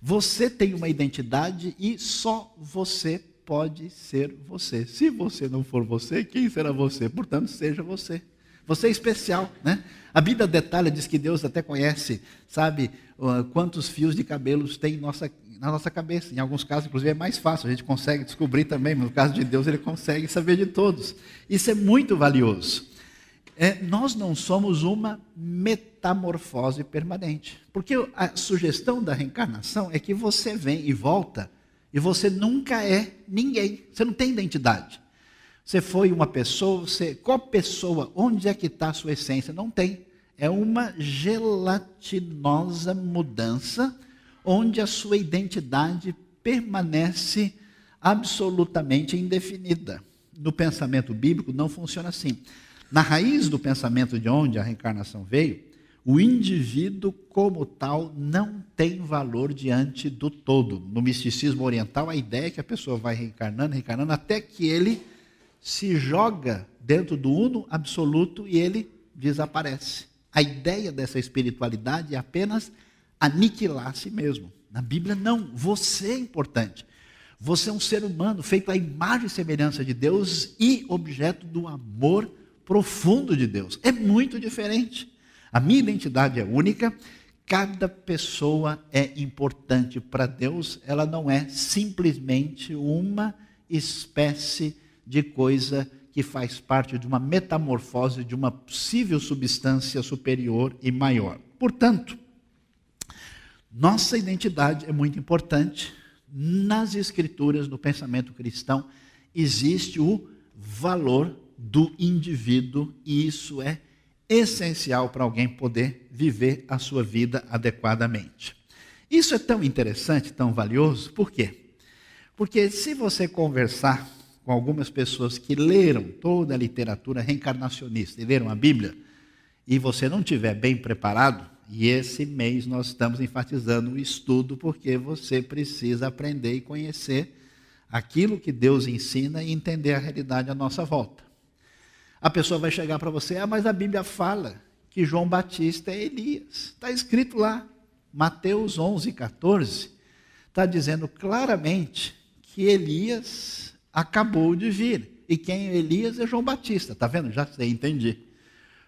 Você 0.00 0.50
tem 0.50 0.74
uma 0.74 0.88
identidade 0.88 1.76
e 1.78 1.96
só 1.96 2.52
você 2.58 3.24
pode 3.46 3.88
ser 3.90 4.34
você. 4.48 4.84
Se 4.84 5.08
você 5.08 5.48
não 5.48 5.62
for 5.62 5.84
você, 5.84 6.24
quem 6.24 6.50
será 6.50 6.72
você? 6.72 7.08
Portanto, 7.08 7.48
seja 7.48 7.84
você. 7.84 8.20
Você 8.66 8.86
é 8.86 8.90
especial, 8.90 9.50
né? 9.62 9.82
A 10.14 10.20
Bíblia 10.20 10.46
detalha, 10.46 10.90
diz 10.90 11.06
que 11.06 11.18
Deus 11.18 11.44
até 11.44 11.62
conhece, 11.62 12.20
sabe, 12.46 12.90
quantos 13.52 13.88
fios 13.88 14.14
de 14.14 14.22
cabelos 14.22 14.76
tem 14.76 14.98
nossa, 14.98 15.30
na 15.58 15.70
nossa 15.70 15.90
cabeça. 15.90 16.34
Em 16.34 16.38
alguns 16.38 16.64
casos, 16.64 16.86
inclusive, 16.86 17.10
é 17.10 17.14
mais 17.14 17.38
fácil, 17.38 17.66
a 17.66 17.70
gente 17.70 17.84
consegue 17.84 18.24
descobrir 18.24 18.64
também, 18.64 18.94
mas 18.94 19.04
no 19.04 19.10
caso 19.10 19.32
de 19.32 19.42
Deus, 19.42 19.66
ele 19.66 19.78
consegue 19.78 20.28
saber 20.28 20.56
de 20.56 20.66
todos. 20.66 21.14
Isso 21.48 21.70
é 21.70 21.74
muito 21.74 22.16
valioso. 22.16 22.90
É, 23.56 23.82
nós 23.82 24.14
não 24.14 24.34
somos 24.34 24.82
uma 24.82 25.20
metamorfose 25.36 26.84
permanente. 26.84 27.60
Porque 27.72 27.94
a 28.16 28.36
sugestão 28.36 29.02
da 29.02 29.14
reencarnação 29.14 29.90
é 29.92 29.98
que 29.98 30.14
você 30.14 30.56
vem 30.56 30.86
e 30.86 30.92
volta 30.92 31.50
e 31.92 32.00
você 32.00 32.30
nunca 32.30 32.82
é 32.82 33.14
ninguém. 33.28 33.84
Você 33.92 34.04
não 34.04 34.12
tem 34.12 34.30
identidade. 34.30 35.01
Você 35.64 35.80
foi 35.80 36.12
uma 36.12 36.26
pessoa, 36.26 36.80
você, 36.80 37.14
qual 37.14 37.38
pessoa, 37.38 38.10
onde 38.14 38.48
é 38.48 38.54
que 38.54 38.66
está 38.66 38.90
a 38.90 38.94
sua 38.94 39.12
essência? 39.12 39.52
Não 39.52 39.70
tem. 39.70 40.06
É 40.36 40.50
uma 40.50 40.92
gelatinosa 40.98 42.92
mudança 42.94 43.96
onde 44.44 44.80
a 44.80 44.86
sua 44.86 45.16
identidade 45.16 46.14
permanece 46.42 47.54
absolutamente 48.00 49.16
indefinida. 49.16 50.02
No 50.36 50.50
pensamento 50.52 51.14
bíblico 51.14 51.52
não 51.52 51.68
funciona 51.68 52.08
assim. 52.08 52.38
Na 52.90 53.00
raiz 53.00 53.48
do 53.48 53.58
pensamento 53.58 54.18
de 54.18 54.28
onde 54.28 54.58
a 54.58 54.62
reencarnação 54.62 55.22
veio, 55.22 55.60
o 56.04 56.18
indivíduo 56.18 57.12
como 57.12 57.64
tal 57.64 58.12
não 58.16 58.62
tem 58.74 58.98
valor 58.98 59.54
diante 59.54 60.10
do 60.10 60.28
todo. 60.28 60.80
No 60.80 61.00
misticismo 61.00 61.62
oriental, 61.62 62.10
a 62.10 62.16
ideia 62.16 62.46
é 62.46 62.50
que 62.50 62.60
a 62.60 62.64
pessoa 62.64 62.96
vai 62.96 63.14
reencarnando, 63.14 63.74
reencarnando, 63.74 64.12
até 64.12 64.40
que 64.40 64.66
ele 64.66 65.00
se 65.62 65.96
joga 65.96 66.68
dentro 66.80 67.16
do 67.16 67.32
uno 67.32 67.64
absoluto 67.70 68.46
e 68.48 68.58
ele 68.58 68.90
desaparece. 69.14 70.06
A 70.34 70.42
ideia 70.42 70.90
dessa 70.90 71.20
espiritualidade 71.20 72.16
é 72.16 72.18
apenas 72.18 72.72
aniquilar 73.20 73.86
a 73.86 73.92
si 73.94 74.10
mesmo. 74.10 74.52
Na 74.68 74.82
Bíblia, 74.82 75.14
não. 75.14 75.50
Você 75.54 76.10
é 76.10 76.18
importante. 76.18 76.84
Você 77.38 77.70
é 77.70 77.72
um 77.72 77.78
ser 77.78 78.02
humano 78.02 78.42
feito 78.42 78.70
à 78.70 78.76
imagem 78.76 79.26
e 79.26 79.30
semelhança 79.30 79.84
de 79.84 79.94
Deus 79.94 80.56
e 80.58 80.84
objeto 80.88 81.46
do 81.46 81.68
amor 81.68 82.28
profundo 82.64 83.36
de 83.36 83.46
Deus. 83.46 83.78
É 83.82 83.92
muito 83.92 84.40
diferente. 84.40 85.12
A 85.52 85.60
minha 85.60 85.78
identidade 85.78 86.40
é 86.40 86.44
única, 86.44 86.92
cada 87.46 87.88
pessoa 87.88 88.82
é 88.90 89.12
importante 89.20 90.00
para 90.00 90.26
Deus, 90.26 90.80
ela 90.86 91.04
não 91.04 91.30
é 91.30 91.48
simplesmente 91.48 92.74
uma 92.74 93.34
espécie 93.68 94.70
de 94.70 94.82
coisa 95.22 95.90
que 96.12 96.22
faz 96.22 96.60
parte 96.60 96.98
de 96.98 97.06
uma 97.06 97.18
metamorfose 97.18 98.22
de 98.22 98.34
uma 98.34 98.50
possível 98.50 99.18
substância 99.18 100.02
superior 100.02 100.76
e 100.82 100.92
maior. 100.92 101.38
Portanto, 101.58 102.18
nossa 103.72 104.18
identidade 104.18 104.84
é 104.86 104.92
muito 104.92 105.18
importante. 105.18 105.94
Nas 106.30 106.94
escrituras, 106.94 107.66
no 107.66 107.78
pensamento 107.78 108.32
cristão, 108.34 108.86
existe 109.34 109.98
o 109.98 110.28
valor 110.54 111.34
do 111.56 111.94
indivíduo 111.98 112.92
e 113.04 113.26
isso 113.26 113.62
é 113.62 113.80
essencial 114.28 115.08
para 115.08 115.24
alguém 115.24 115.48
poder 115.48 116.08
viver 116.10 116.64
a 116.68 116.78
sua 116.78 117.02
vida 117.02 117.44
adequadamente. 117.48 118.56
Isso 119.10 119.34
é 119.34 119.38
tão 119.38 119.62
interessante, 119.62 120.32
tão 120.32 120.52
valioso, 120.52 121.12
por 121.12 121.30
quê? 121.30 121.72
Porque 122.34 122.70
se 122.70 122.94
você 122.94 123.28
conversar 123.28 124.08
com 124.44 124.52
algumas 124.52 124.90
pessoas 124.90 125.38
que 125.38 125.54
leram 125.54 126.04
toda 126.04 126.54
a 126.54 126.56
literatura 126.58 127.20
reencarnacionista 127.20 128.20
e 128.20 128.24
leram 128.24 128.48
a 128.48 128.54
Bíblia, 128.54 128.94
e 129.66 129.78
você 129.78 130.08
não 130.08 130.20
estiver 130.20 130.54
bem 130.54 130.76
preparado, 130.76 131.48
e 131.68 131.88
esse 131.88 132.26
mês 132.26 132.66
nós 132.66 132.88
estamos 132.88 133.20
enfatizando 133.20 133.92
o 133.92 133.98
estudo, 133.98 134.56
porque 134.56 134.98
você 134.98 135.40
precisa 135.40 136.08
aprender 136.08 136.54
e 136.54 136.60
conhecer 136.60 137.38
aquilo 137.88 138.38
que 138.38 138.50
Deus 138.50 138.86
ensina 138.86 139.42
e 139.42 139.52
entender 139.52 139.94
a 139.94 139.98
realidade 139.98 140.50
à 140.50 140.54
nossa 140.54 140.84
volta. 140.84 141.22
A 142.20 142.30
pessoa 142.30 142.58
vai 142.58 142.70
chegar 142.70 142.98
para 142.98 143.10
você, 143.10 143.36
ah, 143.36 143.46
mas 143.46 143.66
a 143.66 143.72
Bíblia 143.72 144.04
fala 144.04 144.60
que 144.90 145.04
João 145.04 145.26
Batista 145.26 145.90
é 145.90 146.04
Elias. 146.04 146.74
Está 146.74 146.90
escrito 146.90 147.36
lá, 147.36 147.66
Mateus 148.12 148.78
11, 148.78 149.12
14, 149.12 149.90
está 150.48 150.66
dizendo 150.66 151.08
claramente 151.08 152.14
que 152.42 152.64
Elias 152.64 153.71
acabou 153.92 154.54
de 154.56 154.70
vir. 154.70 155.24
E 155.28 155.36
quem 155.36 155.68
é 155.68 155.76
Elias 155.76 156.18
é 156.18 156.26
João 156.26 156.42
Batista. 156.42 156.92
Está 156.92 157.06
vendo? 157.06 157.30
Já 157.30 157.46
sei, 157.46 157.68
entendi. 157.68 158.18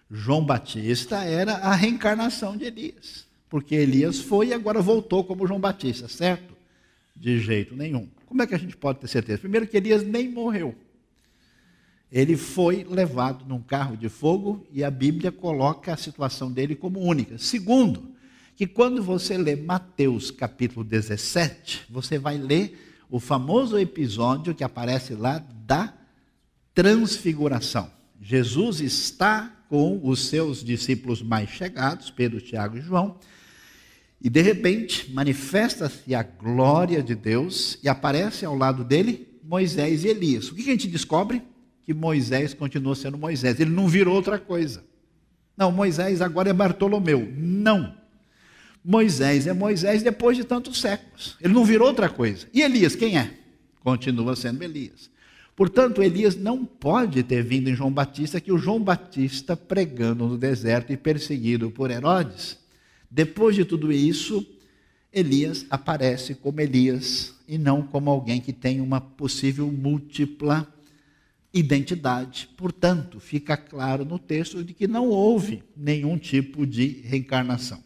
João 0.09 0.45
Batista 0.45 1.23
era 1.23 1.53
a 1.53 1.75
reencarnação 1.75 2.55
de 2.57 2.65
Elias. 2.65 3.25
Porque 3.49 3.75
Elias 3.75 4.19
foi 4.19 4.47
e 4.47 4.53
agora 4.53 4.81
voltou 4.81 5.23
como 5.23 5.47
João 5.47 5.59
Batista, 5.59 6.07
certo? 6.07 6.55
De 7.15 7.39
jeito 7.39 7.75
nenhum. 7.75 8.07
Como 8.25 8.41
é 8.41 8.47
que 8.47 8.55
a 8.55 8.59
gente 8.59 8.75
pode 8.75 8.99
ter 8.99 9.07
certeza? 9.07 9.39
Primeiro, 9.39 9.67
que 9.67 9.77
Elias 9.77 10.03
nem 10.03 10.29
morreu 10.29 10.75
ele 12.15 12.37
foi 12.37 12.85
levado 12.89 13.45
num 13.45 13.61
carro 13.61 13.97
de 13.97 14.07
fogo 14.07 14.65
e 14.71 14.85
a 14.85 14.89
Bíblia 14.89 15.33
coloca 15.33 15.93
a 15.93 15.97
situação 15.97 16.49
dele 16.49 16.73
como 16.73 16.99
única. 16.99 17.37
Segundo, 17.37 18.11
que 18.55 18.65
quando 18.65 19.03
você 19.03 19.37
lê 19.37 19.55
Mateus 19.55 20.31
capítulo 20.31 20.85
17, 20.85 21.87
você 21.89 22.17
vai 22.17 22.37
ler 22.37 22.94
o 23.09 23.19
famoso 23.19 23.77
episódio 23.77 24.55
que 24.55 24.63
aparece 24.63 25.13
lá 25.13 25.43
da 25.65 25.93
transfiguração. 26.73 27.89
Jesus 28.21 28.81
está 28.81 29.51
com 29.69 29.99
os 30.03 30.27
seus 30.27 30.63
discípulos 30.63 31.21
mais 31.21 31.49
chegados, 31.49 32.09
Pedro, 32.09 32.41
Tiago 32.41 32.77
e 32.77 32.81
João, 32.81 33.17
e 34.21 34.29
de 34.29 34.41
repente 34.41 35.11
manifesta-se 35.11 36.15
a 36.15 36.23
glória 36.23 37.03
de 37.03 37.15
Deus 37.15 37.77
e 37.83 37.89
aparece 37.89 38.45
ao 38.45 38.55
lado 38.55 38.83
dele 38.83 39.39
Moisés 39.43 40.03
e 40.03 40.07
Elias. 40.07 40.49
O 40.49 40.55
que 40.55 40.61
a 40.61 40.65
gente 40.65 40.87
descobre? 40.87 41.41
que 41.85 41.93
Moisés 41.93 42.53
continua 42.53 42.95
sendo 42.95 43.17
Moisés. 43.17 43.59
Ele 43.59 43.69
não 43.69 43.87
virou 43.87 44.15
outra 44.15 44.39
coisa. 44.39 44.83
Não, 45.55 45.71
Moisés 45.71 46.19
agora 46.19 46.49
é 46.49 46.53
Bartolomeu. 46.53 47.31
Não. 47.37 47.95
Moisés 48.87 49.47
é 49.47 49.53
Moisés 49.53 50.03
depois 50.03 50.37
de 50.37 50.43
tantos 50.43 50.79
séculos. 50.79 51.35
Ele 51.41 51.55
não 51.55 51.65
virou 51.65 51.87
outra 51.87 52.07
coisa. 52.07 52.47
E 52.53 52.61
Elias, 52.61 52.95
quem 52.95 53.17
é? 53.17 53.33
Continua 53.83 54.35
sendo 54.35 54.63
Elias. 54.63 55.09
Portanto, 55.55 56.03
Elias 56.03 56.35
não 56.35 56.63
pode 56.63 57.23
ter 57.23 57.43
vindo 57.43 57.67
em 57.67 57.75
João 57.75 57.91
Batista, 57.91 58.39
que 58.39 58.51
o 58.51 58.59
João 58.59 58.79
Batista 58.79 59.57
pregando 59.57 60.27
no 60.27 60.37
deserto 60.37 60.93
e 60.93 60.97
perseguido 60.97 61.71
por 61.71 61.89
Herodes. 61.89 62.59
Depois 63.09 63.55
de 63.55 63.65
tudo 63.65 63.91
isso, 63.91 64.45
Elias 65.11 65.65
aparece 65.69 66.35
como 66.35 66.61
Elias 66.61 67.33
e 67.47 67.57
não 67.57 67.81
como 67.81 68.11
alguém 68.11 68.39
que 68.39 68.53
tem 68.53 68.81
uma 68.81 69.01
possível 69.01 69.71
múltipla 69.71 70.71
identidade. 71.51 72.49
Portanto, 72.55 73.19
fica 73.19 73.57
claro 73.57 74.05
no 74.05 74.19
texto 74.19 74.63
de 74.63 74.75
que 74.75 74.87
não 74.87 75.07
houve 75.07 75.63
nenhum 75.75 76.19
tipo 76.19 76.67
de 76.67 77.01
reencarnação. 77.03 77.84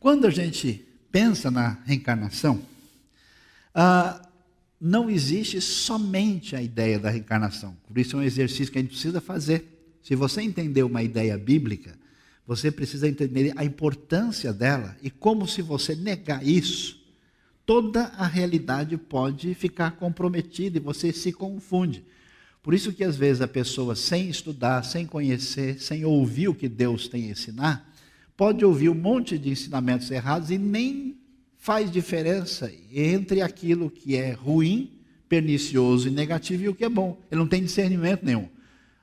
Quando 0.00 0.26
a 0.26 0.30
gente 0.30 0.82
pensa 1.12 1.50
na 1.50 1.76
reencarnação, 1.84 2.62
ah, 3.74 4.26
não 4.80 5.10
existe 5.10 5.60
somente 5.60 6.56
a 6.56 6.62
ideia 6.62 6.98
da 6.98 7.10
reencarnação. 7.10 7.76
Por 7.86 7.98
isso 7.98 8.16
é 8.16 8.20
um 8.20 8.22
exercício 8.22 8.72
que 8.72 8.78
a 8.78 8.80
gente 8.80 8.92
precisa 8.92 9.20
fazer. 9.20 9.98
Se 10.02 10.14
você 10.14 10.40
entender 10.40 10.82
uma 10.82 11.02
ideia 11.02 11.36
bíblica, 11.36 11.98
você 12.46 12.70
precisa 12.70 13.06
entender 13.06 13.52
a 13.54 13.62
importância 13.62 14.54
dela 14.54 14.96
e 15.02 15.10
como 15.10 15.46
se 15.46 15.60
você 15.60 15.94
negar 15.94 16.44
isso, 16.46 16.98
toda 17.66 18.04
a 18.16 18.26
realidade 18.26 18.96
pode 18.96 19.54
ficar 19.54 19.92
comprometida 19.92 20.78
e 20.78 20.80
você 20.80 21.12
se 21.12 21.30
confunde. 21.30 22.02
Por 22.62 22.72
isso 22.72 22.90
que 22.90 23.04
às 23.04 23.16
vezes 23.16 23.42
a 23.42 23.48
pessoa, 23.48 23.94
sem 23.94 24.30
estudar, 24.30 24.82
sem 24.82 25.04
conhecer, 25.04 25.78
sem 25.78 26.06
ouvir 26.06 26.48
o 26.48 26.54
que 26.54 26.70
Deus 26.70 27.06
tem 27.06 27.26
a 27.26 27.32
ensinar, 27.32 27.89
pode 28.40 28.64
ouvir 28.64 28.88
um 28.88 28.94
monte 28.94 29.36
de 29.36 29.50
ensinamentos 29.50 30.10
errados 30.10 30.50
e 30.50 30.56
nem 30.56 31.14
faz 31.58 31.90
diferença 31.90 32.72
entre 32.90 33.42
aquilo 33.42 33.90
que 33.90 34.16
é 34.16 34.32
ruim, 34.32 34.98
pernicioso 35.28 36.08
e 36.08 36.10
negativo 36.10 36.62
e 36.62 36.68
o 36.70 36.74
que 36.74 36.86
é 36.86 36.88
bom. 36.88 37.20
Ele 37.30 37.38
não 37.38 37.46
tem 37.46 37.62
discernimento 37.62 38.24
nenhum. 38.24 38.48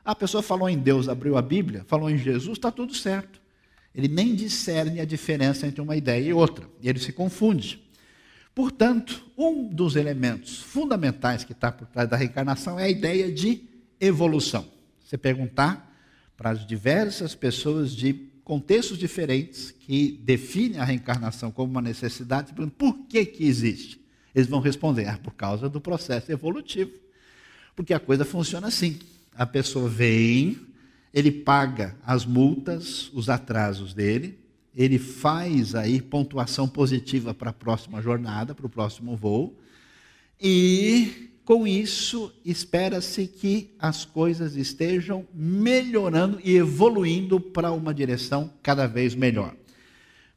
A 0.04 0.15
pessoa 0.15 0.41
falou 0.41 0.67
em 0.67 0.80
Deus, 0.80 1.08
abriu 1.08 1.38
a 1.38 1.41
Bíblia, 1.43 1.86
falou 1.88 2.10
em 2.10 2.17
Jesus, 2.17 2.58
está 2.58 2.71
tudo 2.71 2.95
certo. 2.95 3.39
Ele 3.93 4.08
nem 4.08 4.34
discerne 4.34 5.00
a 5.00 5.06
diferença 5.06 5.67
entre 5.67 5.82
uma 5.82 5.95
ideia 5.95 6.30
e 6.30 6.34
outra. 6.34 6.67
E 6.82 6.89
ele 6.89 6.97
se 6.97 7.13
confunde. 7.13 7.80
Portanto, 8.56 9.23
um 9.38 9.67
dos 9.67 9.95
elementos 9.95 10.63
fundamentais 10.63 11.43
que 11.43 11.52
está 11.52 11.71
por 11.71 11.86
trás 11.86 12.10
da 12.10 12.17
reencarnação 12.17 12.80
é 12.80 12.86
a 12.86 12.89
ideia 12.89 13.32
de 13.32 13.62
evolução. 14.02 14.67
Você 15.06 15.15
perguntar 15.15 15.95
para 16.36 16.50
as 16.50 16.65
diversas 16.65 17.36
pessoas 17.36 17.95
de 17.95 18.36
contextos 18.47 18.97
diferentes 18.97 19.71
que 19.71 20.21
definem 20.23 20.79
a 20.79 20.86
reencarnação 20.86 21.51
como 21.51 21.69
uma 21.69 21.81
necessidade, 21.81 22.53
por 22.77 22.97
que 22.99 23.25
que 23.25 23.43
existe? 23.43 23.99
Eles 24.33 24.47
vão 24.47 24.62
responder, 24.62 25.05
ah, 25.10 25.19
por 25.21 25.33
causa 25.33 25.67
do 25.67 25.81
processo 25.81 26.31
evolutivo. 26.31 26.93
Porque 27.75 27.93
a 27.93 27.99
coisa 27.99 28.23
funciona 28.23 28.67
assim. 28.67 28.99
A 29.36 29.45
pessoa 29.45 29.89
vem, 29.89 30.57
ele 31.13 31.29
paga 31.29 31.97
as 32.05 32.25
multas, 32.25 33.12
os 33.13 33.27
atrasos 33.27 33.93
dele, 33.93 34.39
ele 34.73 34.97
faz 34.97 35.75
aí 35.75 36.01
pontuação 36.01 36.69
positiva 36.69 37.33
para 37.33 37.49
a 37.49 37.53
próxima 37.53 38.01
jornada, 38.01 38.55
para 38.55 38.65
o 38.65 38.69
próximo 38.69 39.17
voo, 39.17 39.60
e 40.39 41.27
com 41.47 41.65
isso 41.65 42.29
espera-se 42.43 43.25
que 43.25 43.73
as 43.79 44.03
coisas 44.03 44.57
estejam 44.57 45.25
melhorando 45.33 46.41
e 46.43 46.57
evoluindo 46.57 47.39
para 47.39 47.71
uma 47.71 47.93
direção 47.93 48.51
cada 48.62 48.86
vez 48.86 49.15
melhor. 49.15 49.55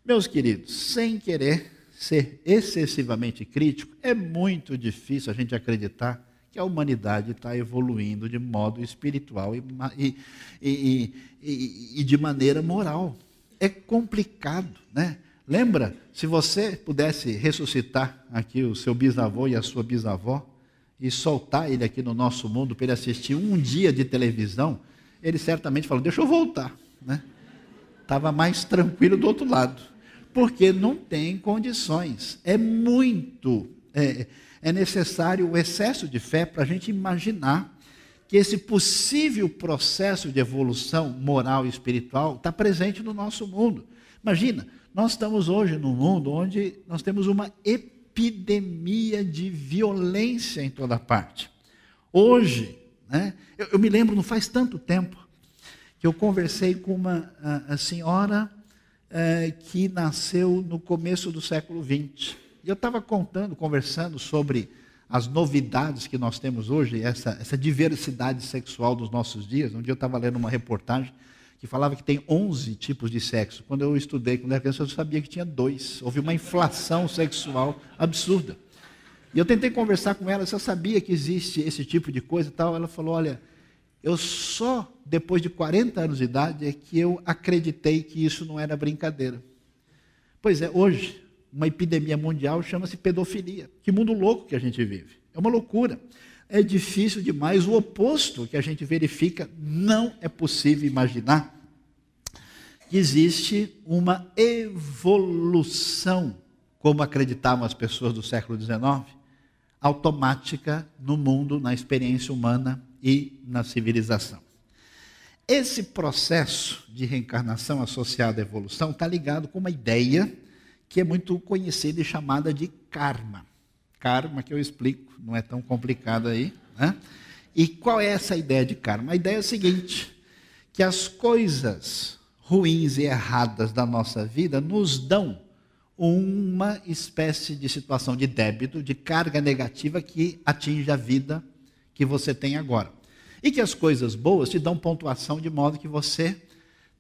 Meus 0.05 0.29
queridos, 0.29 0.73
sem 0.73 1.19
querer 1.19 1.73
ser 1.91 2.41
excessivamente 2.47 3.45
crítico, 3.45 3.93
é 4.01 4.15
muito 4.15 4.79
difícil 4.79 5.33
a 5.33 5.35
gente 5.35 5.53
acreditar 5.53 6.25
que 6.53 6.61
a 6.61 6.65
humanidade 6.65 7.33
está 7.33 7.57
evoluindo 7.57 8.29
de 8.29 8.39
modo 8.39 8.81
espiritual 8.81 9.53
e, 9.57 9.65
e, 9.99 11.13
e, 11.43 11.93
e, 11.97 12.05
de 12.05 12.17
maneira 12.17 12.63
moral. 12.63 13.17
É 13.59 13.69
complicado, 13.69 14.79
né? 14.95 15.19
Lembra, 15.45 15.97
se 16.13 16.29
você 16.29 16.77
pudesse 16.77 17.33
ressuscitar 17.33 18.25
aqui 18.31 18.63
o 18.63 18.77
seu 18.77 18.95
bisavô 18.95 19.49
e 19.49 19.57
a 19.57 19.63
sua 19.63 19.83
bisavó 19.83 20.49
e 21.01 21.11
soltar 21.11 21.71
ele 21.71 21.83
aqui 21.83 22.03
no 22.03 22.13
nosso 22.13 22.49
mundo 22.49 22.77
para 22.77 22.85
ele 22.85 22.93
assistir 22.93 23.35
um 23.35 23.57
dia 23.57 23.93
de 23.93 24.05
televisão, 24.05 24.81
ele 25.23 25.39
certamente 25.39 25.89
falou: 25.89 26.03
Deixa 26.03 26.21
eu 26.21 26.27
voltar, 26.27 26.77
né? 27.01 27.23
Estava 28.03 28.31
mais 28.31 28.65
tranquilo 28.65 29.17
do 29.17 29.27
outro 29.27 29.49
lado, 29.49 29.81
porque 30.35 30.73
não 30.73 30.97
tem 30.97 31.39
condições. 31.39 32.39
É 32.45 32.59
muito. 32.59 33.69
É, 33.95 34.27
é 34.63 34.73
necessário 34.73 35.49
o 35.49 35.57
excesso 35.57 36.07
de 36.07 36.19
fé 36.19 36.45
para 36.45 36.65
a 36.65 36.67
gente 36.67 36.91
imaginar 36.91 37.77
que 38.29 38.37
esse 38.37 38.59
possível 38.59 39.49
processo 39.49 40.31
de 40.31 40.39
evolução 40.39 41.09
moral 41.09 41.67
e 41.67 41.69
espiritual 41.69 42.37
está 42.37 42.53
presente 42.53 43.03
no 43.03 43.15
nosso 43.15 43.47
mundo. 43.47 43.87
Imagina, 44.23 44.67
nós 44.95 45.13
estamos 45.13 45.49
hoje 45.49 45.79
num 45.79 45.95
mundo 45.95 46.31
onde 46.31 46.75
nós 46.87 47.03
temos 47.03 47.27
uma 47.27 47.53
epidemia 47.65 48.00
de 48.15 49.51
violência 49.51 50.63
em 50.63 50.71
toda 50.71 50.99
parte. 50.99 51.51
Hoje, 52.13 52.79
né, 53.09 53.35
eu, 53.57 53.69
eu 53.73 53.79
me 53.79 53.89
lembro, 53.89 54.15
não 54.15 54.23
faz 54.23 54.49
tanto 54.49 54.79
tempo, 54.79 55.17
que 55.99 56.07
eu 56.07 56.13
conversei 56.13 56.75
com 56.75 56.95
uma 56.95 57.33
a, 57.43 57.75
a 57.75 57.77
senhora 57.77 58.51
é, 59.11 59.51
que 59.51 59.89
nasceu 59.89 60.65
no 60.67 60.79
começo 60.79 61.31
do 61.31 61.41
século 61.41 61.83
XX. 61.83 62.37
E 62.63 62.69
eu 62.69 62.75
estava 62.75 63.01
contando, 63.01 63.57
conversando 63.57 64.19
sobre 64.19 64.71
as 65.09 65.27
novidades 65.27 66.07
que 66.07 66.17
nós 66.17 66.39
temos 66.39 66.71
hoje, 66.71 67.03
essa, 67.03 67.37
essa 67.41 67.59
diversidade 67.59 68.45
sexual 68.45 68.95
dos 68.95 69.11
nossos 69.11 69.47
dias. 69.47 69.75
Um 69.75 69.83
dia 69.83 69.91
eu 69.91 69.95
estava 69.95 70.17
lendo 70.19 70.37
uma 70.37 70.49
reportagem 70.49 71.13
que 71.61 71.67
falava 71.67 71.95
que 71.95 72.03
tem 72.03 72.25
11 72.27 72.75
tipos 72.75 73.11
de 73.11 73.21
sexo. 73.21 73.63
Quando 73.69 73.83
eu 73.83 73.95
estudei, 73.95 74.39
quando 74.39 74.53
era 74.53 74.61
criança, 74.61 74.83
eu 74.83 74.89
sabia 74.89 75.21
que 75.21 75.29
tinha 75.29 75.45
dois. 75.45 76.01
Houve 76.01 76.19
uma 76.19 76.33
inflação 76.33 77.07
sexual 77.07 77.79
absurda. 77.99 78.57
E 79.35 79.39
eu 79.39 79.45
tentei 79.45 79.71
conversar 79.71 80.15
com 80.15 80.29
ela 80.29 80.47
se 80.47 80.55
eu 80.55 80.59
sabia 80.59 81.03
que 81.03 81.13
existe 81.13 81.61
esse 81.61 81.85
tipo 81.85 82.11
de 82.11 82.23
coisa 82.23 82.49
e 82.49 82.53
tal. 82.53 82.75
Ela 82.75 82.89
falou: 82.89 83.15
Olha, 83.15 83.41
eu 84.03 84.17
só 84.17 84.91
depois 85.05 85.43
de 85.43 85.51
40 85.51 86.01
anos 86.01 86.19
de 86.19 86.25
idade 86.25 86.67
é 86.67 86.73
que 86.73 86.99
eu 86.99 87.21
acreditei 87.27 88.03
que 88.03 88.25
isso 88.25 88.47
não 88.47 88.59
era 88.59 88.75
brincadeira. 88.75 89.43
Pois 90.41 90.63
é, 90.63 90.71
hoje, 90.73 91.23
uma 91.53 91.67
epidemia 91.67 92.17
mundial 92.17 92.63
chama-se 92.63 92.97
pedofilia. 92.97 93.71
Que 93.83 93.93
mundo 93.93 94.15
louco 94.15 94.47
que 94.47 94.57
a 94.57 94.59
gente 94.59 94.83
vive. 94.83 95.19
É 95.35 95.39
uma 95.39 95.51
loucura. 95.51 96.01
É 96.53 96.65
difícil 96.65 97.23
demais. 97.23 97.67
O 97.67 97.75
oposto 97.75 98.45
que 98.45 98.57
a 98.57 98.61
gente 98.61 98.85
verifica, 98.85 99.49
não 99.57 100.13
é 100.21 100.29
possível 100.29 100.89
imaginar 100.89 101.57
que 102.89 102.97
existe 102.97 103.73
uma 103.87 104.27
evolução, 104.37 106.37
como 106.81 107.05
acreditavam 107.05 107.65
as 107.65 107.73
pessoas 107.73 108.13
do 108.13 108.21
século 108.21 108.61
XIX, 108.61 109.07
automática 109.81 110.85
no 110.99 111.17
mundo, 111.17 111.61
na 111.61 111.73
experiência 111.73 112.35
humana 112.35 112.83
e 113.01 113.41
na 113.47 113.63
civilização. 113.63 114.41
Esse 115.47 115.85
processo 115.85 116.85
de 116.89 117.07
reencarnação 117.07 117.81
associado 117.81 118.41
à 118.41 118.43
evolução 118.43 118.91
está 118.91 119.07
ligado 119.07 119.47
com 119.47 119.61
uma 119.61 119.71
ideia 119.71 120.33
que 120.89 121.01
é 121.01 121.05
muito 121.05 121.39
conhecida 121.39 122.01
e 122.01 122.05
chamada 122.05 122.53
de 122.53 122.67
karma. 122.91 123.47
Karma, 124.01 124.43
que 124.43 124.53
eu 124.53 124.59
explico, 124.59 125.13
não 125.23 125.37
é 125.37 125.43
tão 125.43 125.61
complicado 125.61 126.27
aí. 126.27 126.53
Né? 126.77 126.97
E 127.55 127.69
qual 127.69 128.01
é 128.01 128.07
essa 128.07 128.35
ideia 128.35 128.65
de 128.65 128.75
karma? 128.75 129.13
A 129.13 129.17
ideia 129.17 129.37
é 129.37 129.39
a 129.39 129.43
seguinte: 129.43 130.17
que 130.73 130.83
as 130.83 131.07
coisas 131.07 132.19
ruins 132.39 132.99
e 132.99 133.03
erradas 133.03 133.73
da 133.73 133.87
nossa 133.87 134.25
vida 134.25 134.61
nos 134.61 134.99
dão 134.99 135.39
uma 135.97 136.81
espécie 136.87 137.55
de 137.55 137.69
situação 137.69 138.17
de 138.17 138.27
débito, 138.27 138.83
de 138.83 138.95
carga 138.95 139.41
negativa 139.41 140.01
que 140.01 140.41
atinge 140.47 140.91
a 140.91 140.97
vida 140.97 141.45
que 141.93 142.07
você 142.07 142.35
tem 142.35 142.57
agora. 142.57 142.91
E 143.43 143.51
que 143.51 143.61
as 143.61 143.75
coisas 143.75 144.15
boas 144.15 144.49
te 144.49 144.59
dão 144.59 144.77
pontuação 144.77 145.39
de 145.39 145.51
modo 145.51 145.79
que 145.79 145.87
você 145.87 146.41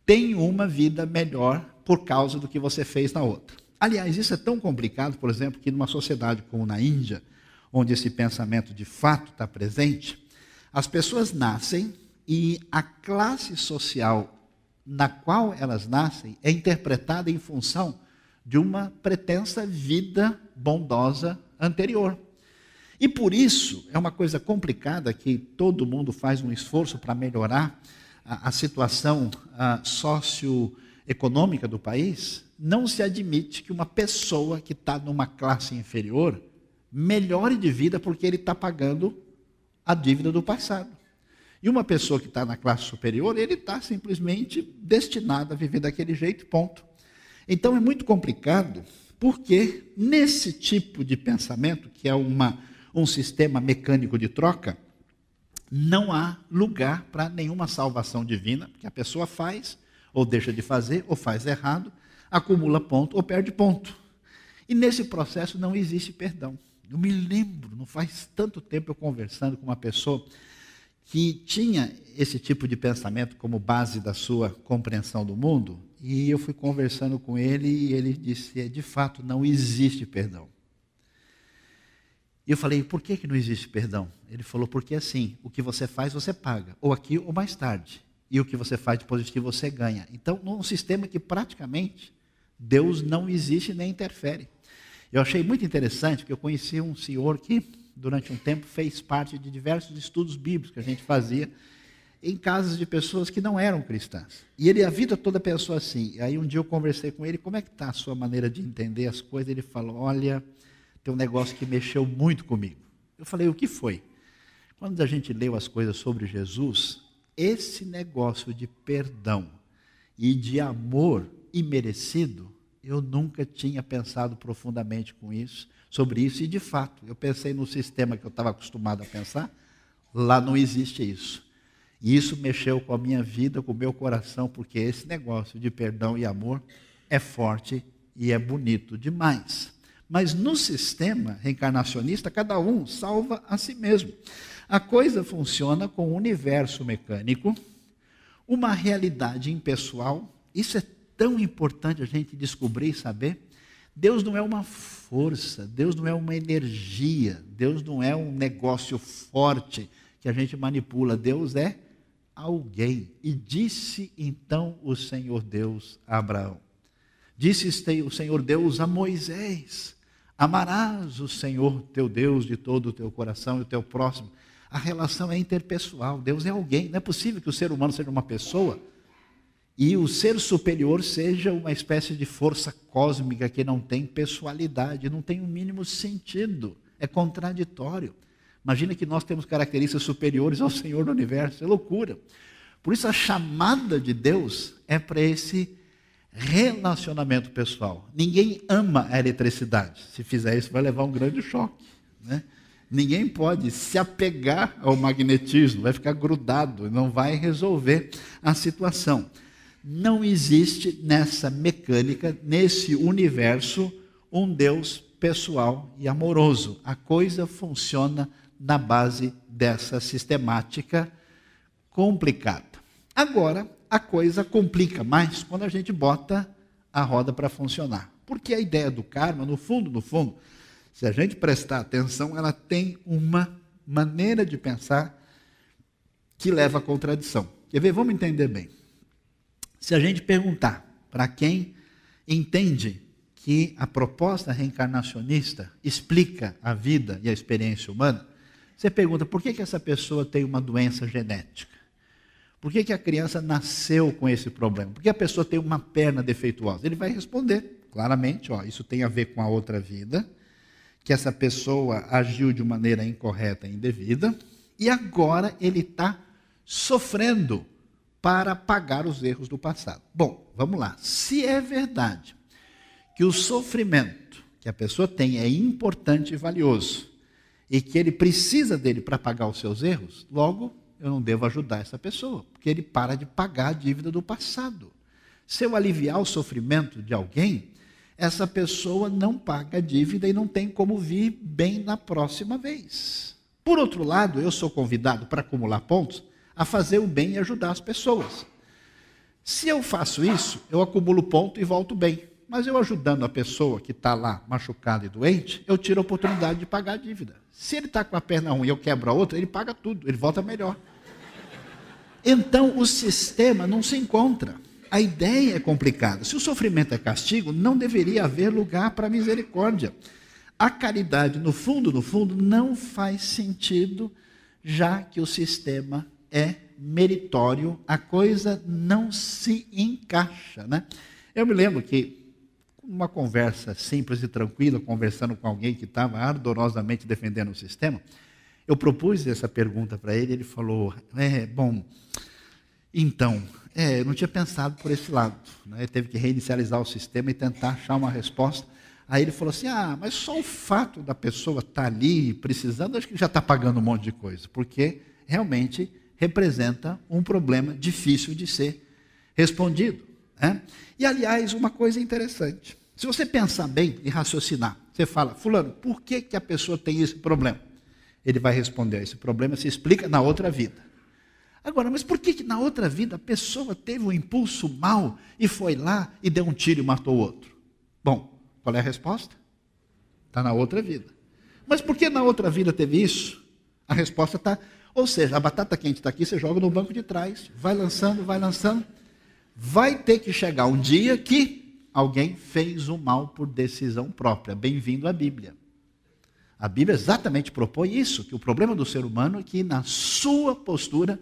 tem 0.05 0.35
uma 0.35 0.69
vida 0.69 1.07
melhor 1.07 1.65
por 1.85 2.05
causa 2.05 2.39
do 2.39 2.47
que 2.47 2.59
você 2.59 2.85
fez 2.85 3.13
na 3.13 3.23
outra. 3.23 3.57
Aliás, 3.81 4.19
isso 4.19 4.35
é 4.35 4.37
tão 4.37 4.61
complicado, 4.61 5.17
por 5.17 5.31
exemplo, 5.31 5.59
que 5.59 5.71
numa 5.71 5.87
sociedade 5.87 6.43
como 6.51 6.67
na 6.67 6.79
Índia, 6.79 7.23
onde 7.73 7.95
esse 7.95 8.11
pensamento 8.11 8.75
de 8.75 8.85
fato 8.85 9.33
está 9.33 9.49
presente, 9.49 10.23
as 10.71 10.87
pessoas 10.87 11.33
nascem 11.33 11.95
e 12.29 12.61
a 12.71 12.83
classe 12.83 13.57
social 13.57 14.37
na 14.85 15.09
qual 15.09 15.55
elas 15.55 15.87
nascem 15.87 16.37
é 16.43 16.51
interpretada 16.51 17.31
em 17.31 17.39
função 17.39 17.99
de 18.45 18.59
uma 18.59 18.93
pretensa 19.03 19.67
vida 19.67 20.39
bondosa 20.55 21.39
anterior. 21.59 22.19
E 23.01 23.09
por 23.09 23.33
isso 23.33 23.89
é 23.93 23.99
uma 23.99 24.11
coisa 24.11 24.39
complicada 24.39 25.13
que 25.15 25.39
todo 25.39 25.87
mundo 25.87 26.13
faz 26.13 26.43
um 26.43 26.53
esforço 26.53 26.99
para 26.99 27.15
melhorar 27.15 27.81
a, 28.25 28.49
a 28.49 28.53
situação 28.53 29.31
a, 29.57 29.83
socioeconômica 31.11 31.67
do 31.67 31.79
país, 31.79 32.45
não 32.59 32.87
se 32.87 33.03
admite 33.03 33.63
que 33.63 33.73
uma 33.73 33.87
pessoa 33.87 34.61
que 34.61 34.73
está 34.73 34.99
numa 34.99 35.27
classe 35.27 35.75
inferior 35.75 36.41
melhore 36.93 37.57
de 37.57 37.71
vida 37.71 37.99
porque 37.99 38.27
ele 38.27 38.37
está 38.37 38.55
pagando 38.55 39.17
a 39.85 39.95
dívida 39.95 40.31
do 40.31 40.43
passado. 40.43 40.91
E 41.63 41.69
uma 41.69 41.85
pessoa 41.85 42.19
que 42.19 42.27
está 42.27 42.45
na 42.45 42.57
classe 42.57 42.85
superior, 42.85 43.37
ele 43.37 43.55
está 43.55 43.81
simplesmente 43.81 44.63
destinado 44.63 45.53
a 45.53 45.57
viver 45.57 45.81
daquele 45.81 46.15
jeito, 46.15 46.47
ponto. 46.47 46.85
Então 47.47 47.77
é 47.77 47.81
muito 47.81 48.05
complicado, 48.05 48.83
porque 49.19 49.93
nesse 49.97 50.53
tipo 50.53 51.05
de 51.05 51.17
pensamento, 51.17 51.91
que 51.91 52.09
é 52.09 52.15
uma, 52.15 52.59
um 52.95 53.05
sistema 53.05 53.61
mecânico 53.61 54.17
de 54.19 54.29
troca, 54.29 54.79
não 55.71 56.13
há 56.13 56.39
lugar 56.51 57.05
para 57.13 57.29
nenhuma 57.29 57.69
salvação 57.69 58.25
divina, 58.25 58.69
porque 58.69 58.87
a 58.87 58.91
pessoa 58.91 59.27
faz, 59.27 59.79
ou 60.13 60.25
deixa 60.25 60.53
de 60.53 60.63
fazer, 60.63 61.05
ou 61.09 61.17
faz 61.17 61.47
errado, 61.47 61.93
acumula 62.31 62.81
ponto 62.81 63.17
ou 63.17 63.23
perde 63.23 63.51
ponto. 63.51 63.97
E 64.69 64.75
nesse 64.75 65.05
processo 65.05 65.59
não 65.59 65.75
existe 65.75 66.13
perdão. 66.13 66.59
Eu 66.91 66.99
me 66.99 67.11
lembro, 67.11 67.75
não 67.77 67.87
faz 67.87 68.29
tanto 68.35 68.61
tempo 68.61 68.91
eu 68.91 68.95
conversando 68.95 69.57
com 69.57 69.65
uma 69.65 69.77
pessoa 69.77 70.25
que 71.05 71.35
tinha 71.45 71.93
esse 72.17 72.39
tipo 72.39 72.69
de 72.69 72.77
pensamento 72.77 73.37
como 73.37 73.59
base 73.59 74.01
da 74.01 74.15
sua 74.15 74.51
compreensão 74.51 75.27
do 75.27 75.37
mundo, 75.37 75.79
e 76.01 76.31
eu 76.31 76.39
fui 76.39 76.55
conversando 76.55 77.19
com 77.19 77.37
ele 77.37 77.69
e 77.69 77.93
ele 77.93 78.13
disse: 78.13 78.61
é, 78.61 78.69
de 78.69 78.81
fato, 78.81 79.23
não 79.23 79.45
existe 79.45 80.07
perdão. 80.07 80.49
E 82.47 82.51
eu 82.51 82.57
falei: 82.57 82.83
por 82.83 83.01
que, 83.01 83.17
que 83.17 83.27
não 83.27 83.37
existe 83.37 83.69
perdão? 83.69 84.11
Ele 84.31 84.43
falou: 84.43 84.67
porque 84.67 84.95
assim, 84.95 85.37
o 85.43 85.51
que 85.51 85.61
você 85.61 85.87
faz, 85.87 86.13
você 86.13 86.33
paga, 86.33 86.77
ou 86.81 86.93
aqui 86.93 87.19
ou 87.19 87.33
mais 87.33 87.55
tarde. 87.55 88.03
E 88.31 88.39
o 88.41 88.45
que 88.45 88.57
você 88.57 88.77
faz 88.77 88.99
de 88.99 89.05
positivo, 89.05 89.51
você 89.51 89.69
ganha. 89.69 90.07
Então, 90.13 90.39
num 90.43 90.63
sistema 90.63 91.09
que 91.09 91.19
praticamente 91.19 92.13
Deus 92.59 93.03
não 93.03 93.29
existe 93.29 93.75
nem 93.75 93.91
interfere. 93.91 94.47
Eu 95.13 95.21
achei 95.21 95.43
muito 95.43 95.65
interessante, 95.65 96.19
porque 96.19 96.33
eu 96.33 96.37
conheci 96.37 96.81
um 96.81 96.95
senhor 96.95 97.39
que, 97.39 97.63
durante 97.97 98.33
um 98.33 98.37
tempo, 98.37 98.67
fez 98.67 99.01
parte 99.01 99.39
de 99.39 99.51
diversos 99.51 99.99
estudos 99.99 100.37
bíblicos 100.37 100.71
que 100.71 100.79
a 100.79 100.83
gente 100.83 101.03
fazia 101.03 101.51
em 102.23 102.37
casas 102.37 102.77
de 102.77 102.85
pessoas 102.85 103.31
que 103.31 103.41
não 103.41 103.59
eram 103.59 103.81
cristãs. 103.81 104.45
E 104.59 104.69
ele 104.69 104.85
a 104.85 104.91
vida 104.91 105.17
toda 105.17 105.41
pensou 105.41 105.75
assim. 105.75 106.13
E 106.15 106.21
aí 106.21 106.37
um 106.37 106.47
dia 106.47 106.59
eu 106.59 106.65
conversei 106.65 107.11
com 107.11 107.25
ele, 107.25 107.39
como 107.39 107.57
é 107.57 107.63
que 107.63 107.71
está 107.71 107.89
a 107.89 107.93
sua 107.95 108.15
maneira 108.15 108.49
de 108.51 108.61
entender 108.61 109.07
as 109.07 109.21
coisas? 109.21 109.51
Ele 109.51 109.63
falou, 109.63 109.97
olha, 109.97 110.45
tem 111.03 111.13
um 111.13 111.17
negócio 111.17 111.57
que 111.57 111.65
mexeu 111.65 112.05
muito 112.05 112.45
comigo. 112.45 112.77
Eu 113.19 113.25
falei, 113.25 113.49
o 113.49 113.55
que 113.55 113.67
foi? 113.67 114.03
Quando 114.79 115.01
a 115.01 115.07
gente 115.07 115.33
leu 115.33 115.55
as 115.55 115.67
coisas 115.67 115.97
sobre 115.97 116.27
Jesus, 116.27 117.03
esse 117.41 117.87
negócio 117.87 118.53
de 118.53 118.67
perdão 118.67 119.47
e 120.19 120.35
de 120.35 120.61
amor 120.61 121.27
imerecido, 121.55 122.53
eu 122.85 123.01
nunca 123.01 123.47
tinha 123.47 123.83
pensado 123.83 124.37
profundamente 124.37 125.15
com 125.15 125.33
isso, 125.33 125.67
sobre 125.89 126.21
isso, 126.21 126.43
e 126.43 126.47
de 126.47 126.59
fato, 126.59 127.03
eu 127.07 127.15
pensei 127.15 127.55
no 127.55 127.67
sistema 127.67 128.17
que 128.17 128.27
eu 128.27 128.29
estava 128.29 128.51
acostumado 128.51 129.03
a 129.03 129.07
pensar, 129.07 129.51
lá 130.15 130.39
não 130.39 130.55
existe 130.55 131.09
isso. 131.09 131.43
E 132.03 132.15
isso 132.15 132.37
mexeu 132.37 132.79
com 132.79 132.93
a 132.93 132.99
minha 132.99 133.23
vida, 133.23 133.63
com 133.63 133.73
o 133.73 133.75
meu 133.75 133.93
coração, 133.93 134.47
porque 134.47 134.79
esse 134.79 135.07
negócio 135.07 135.59
de 135.59 135.71
perdão 135.71 136.19
e 136.19 136.27
amor 136.27 136.63
é 137.09 137.19
forte 137.19 137.83
e 138.15 138.33
é 138.33 138.39
bonito 138.39 138.99
demais. 138.99 139.73
Mas 140.09 140.35
no 140.35 140.57
sistema 140.57 141.39
reencarnacionista, 141.41 142.31
cada 142.31 142.59
um 142.59 142.87
salva 142.87 143.43
a 143.49 143.57
si 143.57 143.75
mesmo. 143.75 144.13
A 144.71 144.79
coisa 144.79 145.25
funciona 145.25 145.89
com 145.89 146.07
o 146.07 146.13
um 146.13 146.15
universo 146.15 146.85
mecânico, 146.85 147.57
uma 148.47 148.73
realidade 148.73 149.51
impessoal. 149.51 150.33
Isso 150.55 150.79
é 150.79 150.83
tão 151.17 151.41
importante 151.41 152.01
a 152.03 152.07
gente 152.07 152.37
descobrir 152.37 152.91
e 152.91 152.95
saber. 152.95 153.49
Deus 153.97 154.23
não 154.23 154.37
é 154.37 154.41
uma 154.41 154.63
força, 154.63 155.67
Deus 155.67 155.97
não 155.97 156.07
é 156.07 156.15
uma 156.15 156.37
energia, 156.37 157.43
Deus 157.49 157.83
não 157.83 158.01
é 158.01 158.15
um 158.15 158.31
negócio 158.31 158.97
forte 158.97 159.91
que 160.21 160.29
a 160.29 160.33
gente 160.33 160.57
manipula. 160.57 161.17
Deus 161.17 161.57
é 161.57 161.77
alguém. 162.33 163.11
E 163.25 163.35
disse 163.35 164.13
então 164.17 164.79
o 164.85 164.95
Senhor 164.95 165.43
Deus 165.43 165.99
a 166.07 166.19
Abraão: 166.19 166.61
Disse 167.37 167.67
o 168.03 168.11
Senhor 168.13 168.41
Deus 168.41 168.79
a 168.79 168.87
Moisés: 168.87 169.97
Amarás 170.39 171.19
o 171.19 171.27
Senhor 171.27 171.83
teu 171.93 172.09
Deus 172.09 172.47
de 172.47 172.57
todo 172.57 172.91
o 172.91 172.93
teu 172.93 173.11
coração 173.11 173.59
e 173.59 173.63
o 173.63 173.65
teu 173.65 173.83
próximo. 173.83 174.31
A 174.71 174.79
relação 174.79 175.33
é 175.33 175.37
interpessoal. 175.37 176.21
Deus 176.21 176.47
é 176.47 176.51
alguém. 176.51 176.89
Não 176.89 176.99
é 176.99 177.01
possível 177.01 177.41
que 177.41 177.49
o 177.49 177.53
ser 177.53 177.73
humano 177.73 177.93
seja 177.93 178.11
uma 178.11 178.23
pessoa 178.23 178.81
e 179.77 179.97
o 179.97 180.07
ser 180.07 180.39
superior 180.39 181.03
seja 181.03 181.53
uma 181.53 181.73
espécie 181.73 182.15
de 182.15 182.27
força 182.27 182.71
cósmica 182.91 183.49
que 183.49 183.65
não 183.65 183.81
tem 183.81 184.05
pessoalidade, 184.05 185.09
não 185.09 185.23
tem 185.23 185.41
o 185.41 185.45
um 185.45 185.47
mínimo 185.47 185.87
sentido. 185.87 186.77
É 186.99 187.07
contraditório. 187.07 188.15
Imagina 188.63 188.95
que 188.95 189.07
nós 189.07 189.25
temos 189.25 189.47
características 189.47 190.03
superiores 190.03 190.61
ao 190.61 190.69
Senhor 190.69 191.07
do 191.07 191.11
universo. 191.11 191.65
É 191.65 191.67
loucura. 191.67 192.19
Por 192.83 192.93
isso 192.93 193.09
a 193.09 193.13
chamada 193.13 193.99
de 193.99 194.13
Deus 194.13 194.75
é 194.87 194.99
para 194.99 195.21
esse 195.21 195.75
relacionamento 196.31 197.51
pessoal. 197.51 198.09
Ninguém 198.15 198.61
ama 198.69 199.09
a 199.11 199.19
eletricidade. 199.19 200.03
Se 200.15 200.23
fizer 200.23 200.59
isso, 200.59 200.71
vai 200.71 200.83
levar 200.83 201.05
um 201.05 201.11
grande 201.11 201.41
choque. 201.41 201.87
Né? 202.23 202.43
Ninguém 202.91 203.29
pode 203.29 203.71
se 203.71 203.99
apegar 203.99 204.77
ao 204.83 204.97
magnetismo, 204.97 205.83
vai 205.83 205.93
ficar 205.93 206.13
grudado, 206.13 206.91
não 206.91 207.09
vai 207.09 207.37
resolver 207.37 208.11
a 208.43 208.53
situação. 208.53 209.31
Não 209.83 210.25
existe 210.25 210.99
nessa 211.03 211.49
mecânica, 211.49 212.37
nesse 212.43 212.97
universo, 212.97 213.93
um 214.31 214.53
Deus 214.53 214.99
pessoal 215.21 215.95
e 215.99 216.09
amoroso. 216.09 216.81
A 216.83 216.97
coisa 216.97 217.47
funciona 217.47 218.29
na 218.59 218.77
base 218.77 219.33
dessa 219.49 220.01
sistemática 220.01 221.11
complicada. 221.91 222.65
Agora, 223.15 223.71
a 223.89 223.99
coisa 223.99 224.43
complica 224.43 225.05
mais 225.05 225.43
quando 225.43 225.63
a 225.63 225.69
gente 225.69 225.93
bota 225.93 226.49
a 226.93 227.03
roda 227.03 227.33
para 227.33 227.49
funcionar. 227.49 228.13
Porque 228.27 228.53
a 228.53 228.61
ideia 228.61 228.91
do 228.91 229.03
karma, 229.03 229.45
no 229.45 229.57
fundo, 229.57 229.91
no 229.91 230.01
fundo, 230.01 230.35
se 230.93 231.07
a 231.07 231.13
gente 231.13 231.37
prestar 231.37 231.81
atenção, 231.81 232.37
ela 232.37 232.53
tem 232.53 232.99
uma 233.07 233.59
maneira 233.87 234.45
de 234.45 234.57
pensar 234.57 235.19
que 236.37 236.51
leva 236.51 236.79
à 236.79 236.81
contradição. 236.81 237.49
Quer 237.69 237.81
ver? 237.81 237.93
Vamos 237.93 238.15
entender 238.15 238.49
bem. 238.49 238.69
Se 239.79 239.95
a 239.95 240.01
gente 240.01 240.23
perguntar 240.23 240.87
para 241.11 241.27
quem 241.27 241.75
entende 242.27 243.03
que 243.35 243.75
a 243.79 243.87
proposta 243.87 244.53
reencarnacionista 244.53 245.73
explica 245.83 246.57
a 246.63 246.75
vida 246.75 247.21
e 247.23 247.29
a 247.29 247.33
experiência 247.33 247.93
humana, 247.93 248.27
você 248.77 248.91
pergunta 248.91 249.27
por 249.27 249.43
que, 249.43 249.53
que 249.53 249.63
essa 249.63 249.81
pessoa 249.81 250.25
tem 250.25 250.45
uma 250.45 250.61
doença 250.61 251.07
genética? 251.07 251.81
Por 252.61 252.71
que, 252.71 252.85
que 252.85 252.93
a 252.93 252.99
criança 252.99 253.41
nasceu 253.41 254.13
com 254.13 254.29
esse 254.29 254.51
problema? 254.51 254.93
Por 254.93 255.03
que 255.03 255.09
a 255.09 255.15
pessoa 255.15 255.45
tem 255.45 255.59
uma 255.59 255.79
perna 255.79 256.23
defeituosa? 256.23 256.87
Ele 256.87 256.95
vai 256.95 257.11
responder 257.11 257.81
claramente: 257.91 258.53
ó, 258.53 258.63
isso 258.63 258.85
tem 258.85 259.03
a 259.03 259.09
ver 259.09 259.27
com 259.35 259.41
a 259.41 259.49
outra 259.49 259.81
vida, 259.81 260.29
que 261.05 261.13
essa 261.13 261.33
pessoa 261.33 262.07
agiu 262.11 262.53
de 262.53 262.63
maneira 262.63 263.05
incorreta 263.05 263.67
e 263.67 263.73
indevida, 263.73 264.37
e 264.79 264.89
agora 264.89 265.57
ele 265.61 265.81
está 265.81 266.19
sofrendo 266.65 267.67
para 268.23 268.55
pagar 268.55 269.07
os 269.07 269.23
erros 269.23 269.49
do 269.49 269.59
passado. 269.59 270.03
Bom, 270.15 270.53
vamos 270.57 270.79
lá. 270.79 270.97
Se 270.99 271.45
é 271.45 271.61
verdade 271.61 272.37
que 273.17 273.25
o 273.25 273.33
sofrimento 273.33 274.45
que 274.61 274.69
a 274.69 274.73
pessoa 274.73 275.09
tem 275.09 275.39
é 275.39 275.49
importante 275.49 276.35
e 276.35 276.37
valioso, 276.37 277.09
e 277.69 277.81
que 277.81 277.99
ele 277.99 278.13
precisa 278.13 278.77
dele 278.77 279.01
para 279.01 279.19
pagar 279.19 279.47
os 279.47 279.59
seus 279.59 279.83
erros, 279.83 280.27
logo 280.31 280.75
eu 281.01 281.09
não 281.09 281.23
devo 281.23 281.47
ajudar 281.47 281.81
essa 281.81 281.99
pessoa, 281.99 282.45
porque 282.53 282.69
ele 282.69 282.83
para 282.83 283.15
de 283.15 283.25
pagar 283.25 283.69
a 283.69 283.73
dívida 283.73 284.11
do 284.11 284.21
passado. 284.21 284.93
Se 285.47 285.65
eu 285.65 285.75
aliviar 285.75 286.21
o 286.21 286.27
sofrimento 286.27 287.03
de 287.03 287.15
alguém, 287.15 287.71
essa 288.21 288.47
pessoa 288.47 289.09
não 289.09 289.39
paga 289.39 289.79
a 289.79 289.81
dívida 289.81 290.29
e 290.29 290.33
não 290.33 290.47
tem 290.47 290.69
como 290.69 290.99
vir 290.99 291.39
bem 291.41 291.83
na 291.83 291.97
próxima 291.97 292.59
vez. 292.59 293.35
Por 293.65 293.79
outro 293.79 294.05
lado, 294.05 294.41
eu 294.41 294.51
sou 294.51 294.69
convidado 294.69 295.25
para 295.25 295.41
acumular 295.41 295.81
pontos 295.81 296.23
a 296.55 296.67
fazer 296.67 296.99
o 296.99 297.07
bem 297.07 297.33
e 297.33 297.39
ajudar 297.39 297.71
as 297.71 297.81
pessoas. 297.81 298.45
Se 299.43 299.69
eu 299.69 299.83
faço 299.83 300.23
isso, 300.23 300.61
eu 300.71 300.83
acumulo 300.83 301.23
ponto 301.23 301.59
e 301.59 301.65
volto 301.65 301.95
bem. 301.95 302.25
Mas 302.47 302.67
eu 302.67 302.77
ajudando 302.77 303.25
a 303.25 303.29
pessoa 303.29 303.81
que 303.81 303.93
está 303.93 304.13
lá 304.13 304.45
machucada 304.47 305.07
e 305.07 305.09
doente, 305.09 305.65
eu 305.67 305.79
tiro 305.79 306.01
a 306.01 306.03
oportunidade 306.03 306.59
de 306.59 306.67
pagar 306.67 306.95
a 306.95 306.97
dívida. 306.99 307.37
Se 307.51 307.77
ele 307.77 307.87
está 307.87 308.05
com 308.05 308.17
a 308.17 308.21
perna 308.21 308.51
ruim 308.51 308.67
e 308.67 308.71
eu 308.71 308.77
quebro 308.77 309.09
a 309.09 309.15
outra, 309.15 309.39
ele 309.39 309.47
paga 309.47 309.73
tudo, 309.73 310.07
ele 310.07 310.17
volta 310.17 310.43
melhor. 310.43 310.77
Então 312.23 312.77
o 312.77 312.85
sistema 312.85 313.67
não 313.67 313.83
se 313.83 313.97
encontra. 313.97 314.57
A 314.91 315.01
ideia 315.01 315.55
é 315.55 315.61
complicada. 315.61 316.25
Se 316.25 316.35
o 316.35 316.41
sofrimento 316.41 316.93
é 316.93 316.99
castigo, 316.99 317.53
não 317.53 317.79
deveria 317.79 318.25
haver 318.25 318.51
lugar 318.51 318.91
para 318.91 319.09
misericórdia. 319.09 319.95
A 320.59 320.69
caridade, 320.69 321.39
no 321.39 321.53
fundo, 321.53 321.93
no 321.93 322.03
fundo, 322.03 322.35
não 322.37 322.75
faz 322.75 323.23
sentido, 323.23 324.13
já 324.63 325.03
que 325.03 325.21
o 325.21 325.27
sistema 325.27 326.07
é 326.31 326.55
meritório, 326.77 327.79
a 327.87 327.97
coisa 327.97 328.63
não 328.67 329.13
se 329.13 329.67
encaixa. 329.73 330.67
Né? 330.67 330.85
Eu 331.35 331.47
me 331.47 331.55
lembro 331.55 331.81
que, 331.83 332.19
uma 332.83 333.09
conversa 333.09 333.75
simples 333.75 334.23
e 334.23 334.29
tranquila, 334.29 334.81
conversando 334.81 335.37
com 335.37 335.47
alguém 335.47 335.75
que 335.75 335.85
estava 335.85 336.19
ardorosamente 336.19 337.07
defendendo 337.07 337.51
o 337.51 337.55
sistema, 337.55 338.03
eu 338.67 338.77
propus 338.77 339.27
essa 339.27 339.49
pergunta 339.49 339.97
para 339.97 340.17
ele, 340.17 340.33
ele 340.33 340.45
falou: 340.45 340.95
é, 341.17 341.47
bom, 341.47 341.85
então, 342.93 343.43
é, 343.75 344.01
eu 344.01 344.05
não 344.05 344.15
tinha 344.15 344.29
pensado 344.29 344.77
por 344.83 344.91
esse 344.91 345.11
lado. 345.11 345.37
Né? 345.67 345.79
Ele 345.79 345.89
teve 345.89 346.09
que 346.09 346.19
reinicializar 346.19 346.81
o 346.81 346.85
sistema 346.85 347.31
e 347.31 347.35
tentar 347.35 347.71
achar 347.71 347.97
uma 347.97 348.11
resposta. 348.11 348.67
Aí 349.09 349.23
ele 349.23 349.31
falou 349.31 349.51
assim: 349.51 349.67
ah, 349.67 349.97
mas 350.01 350.15
só 350.15 350.39
o 350.39 350.43
fato 350.43 351.01
da 351.03 351.15
pessoa 351.15 351.61
estar 351.61 351.83
tá 351.83 351.87
ali 351.87 352.35
precisando, 352.35 352.97
acho 352.97 353.09
que 353.09 353.17
já 353.17 353.27
está 353.27 353.43
pagando 353.43 353.79
um 353.79 353.83
monte 353.83 354.05
de 354.05 354.13
coisa, 354.13 354.49
porque 354.53 355.03
realmente 355.27 355.91
representa 356.17 356.99
um 357.09 357.23
problema 357.23 357.75
difícil 357.75 358.35
de 358.35 358.47
ser 358.47 358.87
respondido. 359.35 360.05
Né? 360.41 360.63
E, 360.99 361.07
aliás, 361.07 361.55
uma 361.55 361.71
coisa 361.71 361.99
interessante: 362.01 362.77
se 362.95 363.07
você 363.07 363.25
pensar 363.25 363.67
bem 363.67 363.99
e 364.05 364.11
raciocinar, 364.11 364.77
você 364.93 365.07
fala, 365.07 365.35
Fulano, 365.35 365.71
por 365.71 366.03
que, 366.03 366.21
que 366.21 366.37
a 366.37 366.41
pessoa 366.41 366.77
tem 366.77 367.01
esse 367.01 367.15
problema? 367.15 367.61
Ele 368.25 368.39
vai 368.39 368.55
responder: 368.55 369.03
esse 369.03 369.17
problema 369.17 369.57
se 369.57 369.67
explica 369.67 370.09
na 370.09 370.21
outra 370.21 370.51
vida. 370.51 370.90
Agora, 371.63 371.91
mas 371.91 372.03
por 372.03 372.19
que, 372.19 372.33
que 372.33 372.43
na 372.43 372.59
outra 372.59 372.89
vida 372.89 373.17
a 373.17 373.19
pessoa 373.19 373.75
teve 373.75 374.05
um 374.05 374.13
impulso 374.13 374.69
mal 374.69 375.19
e 375.39 375.47
foi 375.47 375.75
lá 375.75 376.13
e 376.23 376.31
deu 376.31 376.47
um 376.47 376.53
tiro 376.53 376.81
e 376.81 376.83
matou 376.83 377.17
o 377.17 377.19
outro? 377.19 377.55
Bom, 378.03 378.41
qual 378.63 378.75
é 378.75 378.79
a 378.79 378.83
resposta? 378.83 379.37
Está 380.29 380.43
na 380.43 380.53
outra 380.53 380.81
vida. 380.81 381.07
Mas 381.67 381.81
por 381.81 381.97
que 381.97 382.09
na 382.09 382.23
outra 382.23 382.51
vida 382.51 382.73
teve 382.73 383.03
isso? 383.03 383.45
A 383.87 383.95
resposta 383.95 384.37
está. 384.37 384.59
Ou 384.95 385.07
seja, 385.07 385.37
a 385.37 385.41
batata 385.41 385.77
quente 385.77 385.99
está 385.99 386.09
aqui, 386.09 386.25
você 386.25 386.39
joga 386.39 386.61
no 386.61 386.71
banco 386.71 386.93
de 386.93 387.03
trás, 387.03 387.51
vai 387.57 387.75
lançando, 387.75 388.25
vai 388.25 388.39
lançando. 388.39 388.85
Vai 389.55 390.03
ter 390.03 390.21
que 390.21 390.33
chegar 390.33 390.67
um 390.67 390.81
dia 390.81 391.19
que 391.19 391.87
alguém 391.93 392.35
fez 392.35 392.89
o 392.89 392.97
mal 392.97 393.29
por 393.29 393.47
decisão 393.47 394.11
própria. 394.11 394.55
Bem-vindo 394.55 395.07
à 395.07 395.13
Bíblia. 395.13 395.55
A 396.59 396.69
Bíblia 396.69 396.95
exatamente 396.95 397.53
propõe 397.53 397.97
isso, 397.97 398.25
que 398.25 398.35
o 398.35 398.39
problema 398.39 398.75
do 398.75 398.85
ser 398.85 399.05
humano 399.05 399.39
é 399.39 399.43
que 399.43 399.63
na 399.63 399.83
sua 399.83 400.55
postura 400.55 401.19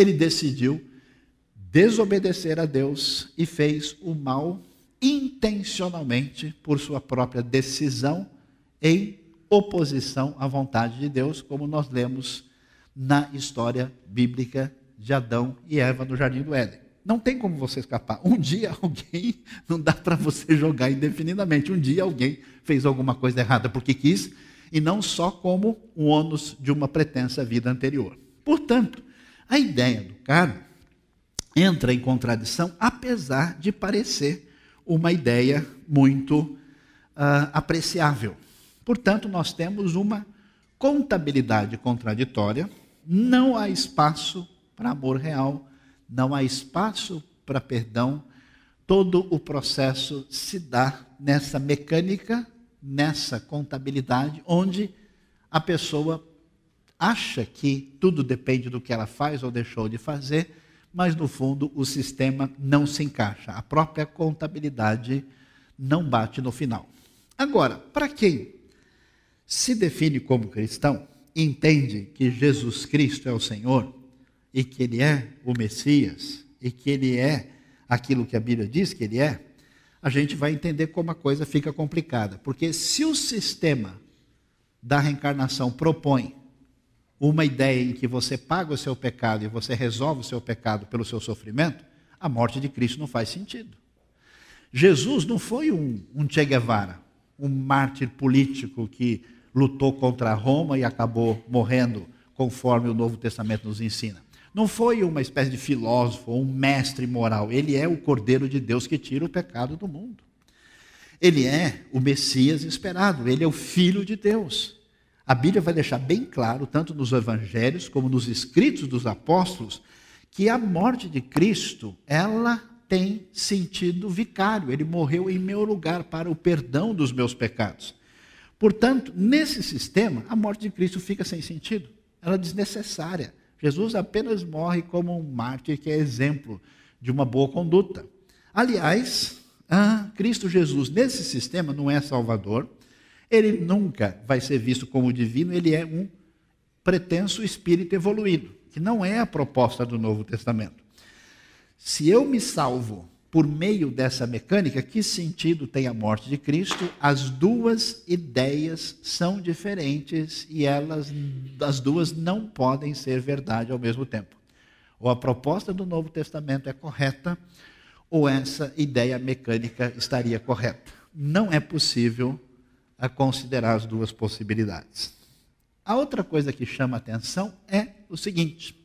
ele 0.00 0.12
decidiu 0.12 0.82
desobedecer 1.54 2.58
a 2.58 2.64
Deus 2.64 3.32
e 3.36 3.46
fez 3.46 3.96
o 4.00 4.14
mal 4.14 4.62
intencionalmente 5.00 6.54
por 6.62 6.80
sua 6.80 7.00
própria 7.00 7.42
decisão 7.42 8.28
em 8.82 9.18
oposição 9.48 10.34
à 10.38 10.46
vontade 10.46 10.98
de 10.98 11.08
Deus, 11.08 11.42
como 11.42 11.66
nós 11.66 11.90
lemos 11.90 12.44
na 12.94 13.28
história 13.32 13.92
bíblica 14.06 14.74
de 14.98 15.12
Adão 15.12 15.56
e 15.68 15.78
Eva 15.78 16.04
no 16.04 16.16
jardim 16.16 16.42
do 16.42 16.54
Éden. 16.54 16.80
Não 17.04 17.18
tem 17.18 17.38
como 17.38 17.56
você 17.56 17.80
escapar. 17.80 18.20
Um 18.24 18.38
dia 18.38 18.76
alguém, 18.80 19.36
não 19.68 19.80
dá 19.80 19.92
para 19.92 20.16
você 20.16 20.56
jogar 20.56 20.90
indefinidamente. 20.90 21.72
Um 21.72 21.80
dia 21.80 22.02
alguém 22.02 22.38
fez 22.62 22.84
alguma 22.84 23.14
coisa 23.14 23.40
errada 23.40 23.68
porque 23.68 23.94
quis, 23.94 24.30
e 24.72 24.80
não 24.80 25.02
só 25.02 25.30
como 25.30 25.78
o 25.94 26.06
ônus 26.06 26.56
de 26.60 26.70
uma 26.70 26.86
pretensa 26.86 27.44
vida 27.44 27.70
anterior. 27.70 28.16
Portanto, 28.44 29.02
a 29.50 29.58
ideia 29.58 30.02
do 30.02 30.14
cargo 30.14 30.60
entra 31.56 31.92
em 31.92 31.98
contradição, 31.98 32.72
apesar 32.78 33.58
de 33.58 33.72
parecer 33.72 34.48
uma 34.86 35.12
ideia 35.12 35.66
muito 35.88 36.38
uh, 36.40 37.50
apreciável. 37.52 38.36
Portanto, 38.84 39.28
nós 39.28 39.52
temos 39.52 39.96
uma 39.96 40.24
contabilidade 40.78 41.76
contraditória, 41.76 42.70
não 43.04 43.56
há 43.56 43.68
espaço 43.68 44.48
para 44.76 44.90
amor 44.90 45.18
real, 45.18 45.68
não 46.08 46.32
há 46.32 46.44
espaço 46.44 47.22
para 47.44 47.60
perdão. 47.60 48.22
Todo 48.86 49.26
o 49.30 49.38
processo 49.38 50.24
se 50.30 50.60
dá 50.60 51.00
nessa 51.18 51.58
mecânica, 51.58 52.46
nessa 52.80 53.40
contabilidade, 53.40 54.42
onde 54.46 54.94
a 55.50 55.60
pessoa 55.60 56.24
acha 57.00 57.46
que 57.46 57.96
tudo 57.98 58.22
depende 58.22 58.68
do 58.68 58.78
que 58.78 58.92
ela 58.92 59.06
faz 59.06 59.42
ou 59.42 59.50
deixou 59.50 59.88
de 59.88 59.96
fazer, 59.96 60.54
mas 60.92 61.16
no 61.16 61.26
fundo 61.26 61.72
o 61.74 61.86
sistema 61.86 62.52
não 62.58 62.86
se 62.86 63.02
encaixa. 63.02 63.52
A 63.52 63.62
própria 63.62 64.04
contabilidade 64.04 65.24
não 65.78 66.06
bate 66.06 66.42
no 66.42 66.52
final. 66.52 66.86
Agora, 67.38 67.78
para 67.78 68.06
quem 68.06 68.54
se 69.46 69.74
define 69.74 70.20
como 70.20 70.48
cristão, 70.48 71.08
entende 71.34 72.10
que 72.14 72.30
Jesus 72.30 72.84
Cristo 72.84 73.30
é 73.30 73.32
o 73.32 73.40
Senhor 73.40 73.94
e 74.52 74.62
que 74.62 74.82
ele 74.82 75.00
é 75.00 75.28
o 75.42 75.54
Messias 75.56 76.44
e 76.60 76.70
que 76.70 76.90
ele 76.90 77.16
é 77.16 77.48
aquilo 77.88 78.26
que 78.26 78.36
a 78.36 78.40
Bíblia 78.40 78.68
diz 78.68 78.92
que 78.92 79.04
ele 79.04 79.18
é, 79.18 79.40
a 80.02 80.10
gente 80.10 80.36
vai 80.36 80.52
entender 80.52 80.88
como 80.88 81.10
a 81.10 81.14
coisa 81.14 81.46
fica 81.46 81.72
complicada. 81.72 82.38
Porque 82.38 82.72
se 82.72 83.04
o 83.04 83.14
sistema 83.14 84.00
da 84.82 84.98
reencarnação 84.98 85.70
propõe 85.70 86.39
uma 87.20 87.44
ideia 87.44 87.82
em 87.82 87.92
que 87.92 88.06
você 88.06 88.38
paga 88.38 88.72
o 88.72 88.78
seu 88.78 88.96
pecado 88.96 89.44
e 89.44 89.48
você 89.48 89.74
resolve 89.74 90.22
o 90.22 90.24
seu 90.24 90.40
pecado 90.40 90.86
pelo 90.86 91.04
seu 91.04 91.20
sofrimento, 91.20 91.84
a 92.18 92.30
morte 92.30 92.58
de 92.58 92.68
Cristo 92.68 92.98
não 92.98 93.06
faz 93.06 93.28
sentido. 93.28 93.76
Jesus 94.72 95.26
não 95.26 95.38
foi 95.38 95.70
um, 95.70 96.00
um 96.14 96.26
Che 96.28 96.44
Guevara, 96.46 96.98
um 97.38 97.48
mártir 97.48 98.08
político 98.08 98.88
que 98.88 99.22
lutou 99.54 99.92
contra 99.92 100.32
Roma 100.32 100.78
e 100.78 100.84
acabou 100.84 101.44
morrendo, 101.46 102.06
conforme 102.34 102.88
o 102.88 102.94
Novo 102.94 103.18
Testamento 103.18 103.68
nos 103.68 103.82
ensina. 103.82 104.22
Não 104.54 104.66
foi 104.66 105.02
uma 105.02 105.20
espécie 105.20 105.50
de 105.50 105.58
filósofo 105.58 106.32
um 106.32 106.44
mestre 106.44 107.06
moral. 107.06 107.52
Ele 107.52 107.76
é 107.76 107.86
o 107.86 107.98
Cordeiro 107.98 108.48
de 108.48 108.58
Deus 108.58 108.86
que 108.86 108.96
tira 108.96 109.24
o 109.24 109.28
pecado 109.28 109.76
do 109.76 109.86
mundo. 109.86 110.24
Ele 111.20 111.46
é 111.46 111.82
o 111.92 112.00
Messias 112.00 112.62
esperado, 112.62 113.28
ele 113.28 113.44
é 113.44 113.46
o 113.46 113.52
Filho 113.52 114.04
de 114.04 114.16
Deus. 114.16 114.79
A 115.30 115.34
Bíblia 115.36 115.62
vai 115.62 115.72
deixar 115.72 115.98
bem 115.98 116.24
claro, 116.24 116.66
tanto 116.66 116.92
nos 116.92 117.12
evangelhos 117.12 117.88
como 117.88 118.08
nos 118.08 118.26
escritos 118.26 118.88
dos 118.88 119.06
apóstolos, 119.06 119.80
que 120.28 120.48
a 120.48 120.58
morte 120.58 121.08
de 121.08 121.20
Cristo, 121.20 121.96
ela 122.04 122.60
tem 122.88 123.28
sentido 123.32 124.10
vicário. 124.10 124.72
Ele 124.72 124.82
morreu 124.82 125.30
em 125.30 125.38
meu 125.38 125.62
lugar 125.62 126.02
para 126.02 126.28
o 126.28 126.34
perdão 126.34 126.92
dos 126.92 127.12
meus 127.12 127.32
pecados. 127.32 127.94
Portanto, 128.58 129.12
nesse 129.14 129.62
sistema, 129.62 130.24
a 130.28 130.34
morte 130.34 130.62
de 130.62 130.70
Cristo 130.70 130.98
fica 130.98 131.22
sem 131.22 131.40
sentido. 131.40 131.88
Ela 132.20 132.34
é 132.34 132.38
desnecessária. 132.38 133.32
Jesus 133.62 133.94
apenas 133.94 134.42
morre 134.42 134.82
como 134.82 135.16
um 135.16 135.22
mártir 135.22 135.78
que 135.78 135.90
é 135.90 135.96
exemplo 135.96 136.60
de 137.00 137.12
uma 137.12 137.24
boa 137.24 137.48
conduta. 137.48 138.04
Aliás, 138.52 139.40
ah, 139.68 140.10
Cristo 140.16 140.48
Jesus, 140.48 140.90
nesse 140.90 141.22
sistema, 141.22 141.72
não 141.72 141.88
é 141.88 142.00
Salvador, 142.00 142.68
ele 143.30 143.52
nunca 143.52 144.20
vai 144.26 144.40
ser 144.40 144.58
visto 144.58 144.86
como 144.86 145.12
divino, 145.12 145.52
ele 145.52 145.74
é 145.74 145.84
um 145.84 146.08
pretenso 146.82 147.44
espírito 147.44 147.94
evoluído, 147.94 148.50
que 148.72 148.80
não 148.80 149.04
é 149.04 149.18
a 149.18 149.26
proposta 149.26 149.86
do 149.86 149.98
Novo 149.98 150.24
Testamento. 150.24 150.82
Se 151.78 152.08
eu 152.08 152.24
me 152.24 152.40
salvo 152.40 153.08
por 153.30 153.46
meio 153.46 153.90
dessa 153.90 154.26
mecânica, 154.26 154.82
que 154.82 155.02
sentido 155.02 155.66
tem 155.66 155.86
a 155.86 155.94
morte 155.94 156.28
de 156.28 156.36
Cristo? 156.36 156.90
As 157.00 157.30
duas 157.30 158.02
ideias 158.08 158.98
são 159.02 159.40
diferentes 159.40 160.46
e 160.50 160.66
elas, 160.66 161.12
as 161.60 161.78
duas 161.78 162.10
não 162.12 162.46
podem 162.46 162.92
ser 162.92 163.20
verdade 163.20 163.70
ao 163.70 163.78
mesmo 163.78 164.04
tempo. 164.04 164.36
Ou 164.98 165.08
a 165.08 165.16
proposta 165.16 165.72
do 165.72 165.86
Novo 165.86 166.10
Testamento 166.10 166.68
é 166.68 166.72
correta, 166.72 167.38
ou 168.10 168.28
essa 168.28 168.74
ideia 168.76 169.18
mecânica 169.18 169.92
estaria 169.96 170.40
correta. 170.40 170.92
Não 171.14 171.52
é 171.52 171.60
possível 171.60 172.38
a 173.00 173.08
considerar 173.08 173.74
as 173.74 173.86
duas 173.86 174.12
possibilidades. 174.12 175.14
A 175.84 175.96
outra 175.96 176.22
coisa 176.22 176.52
que 176.52 176.66
chama 176.66 176.98
atenção 176.98 177.52
é 177.66 177.88
o 178.08 178.16
seguinte: 178.16 178.76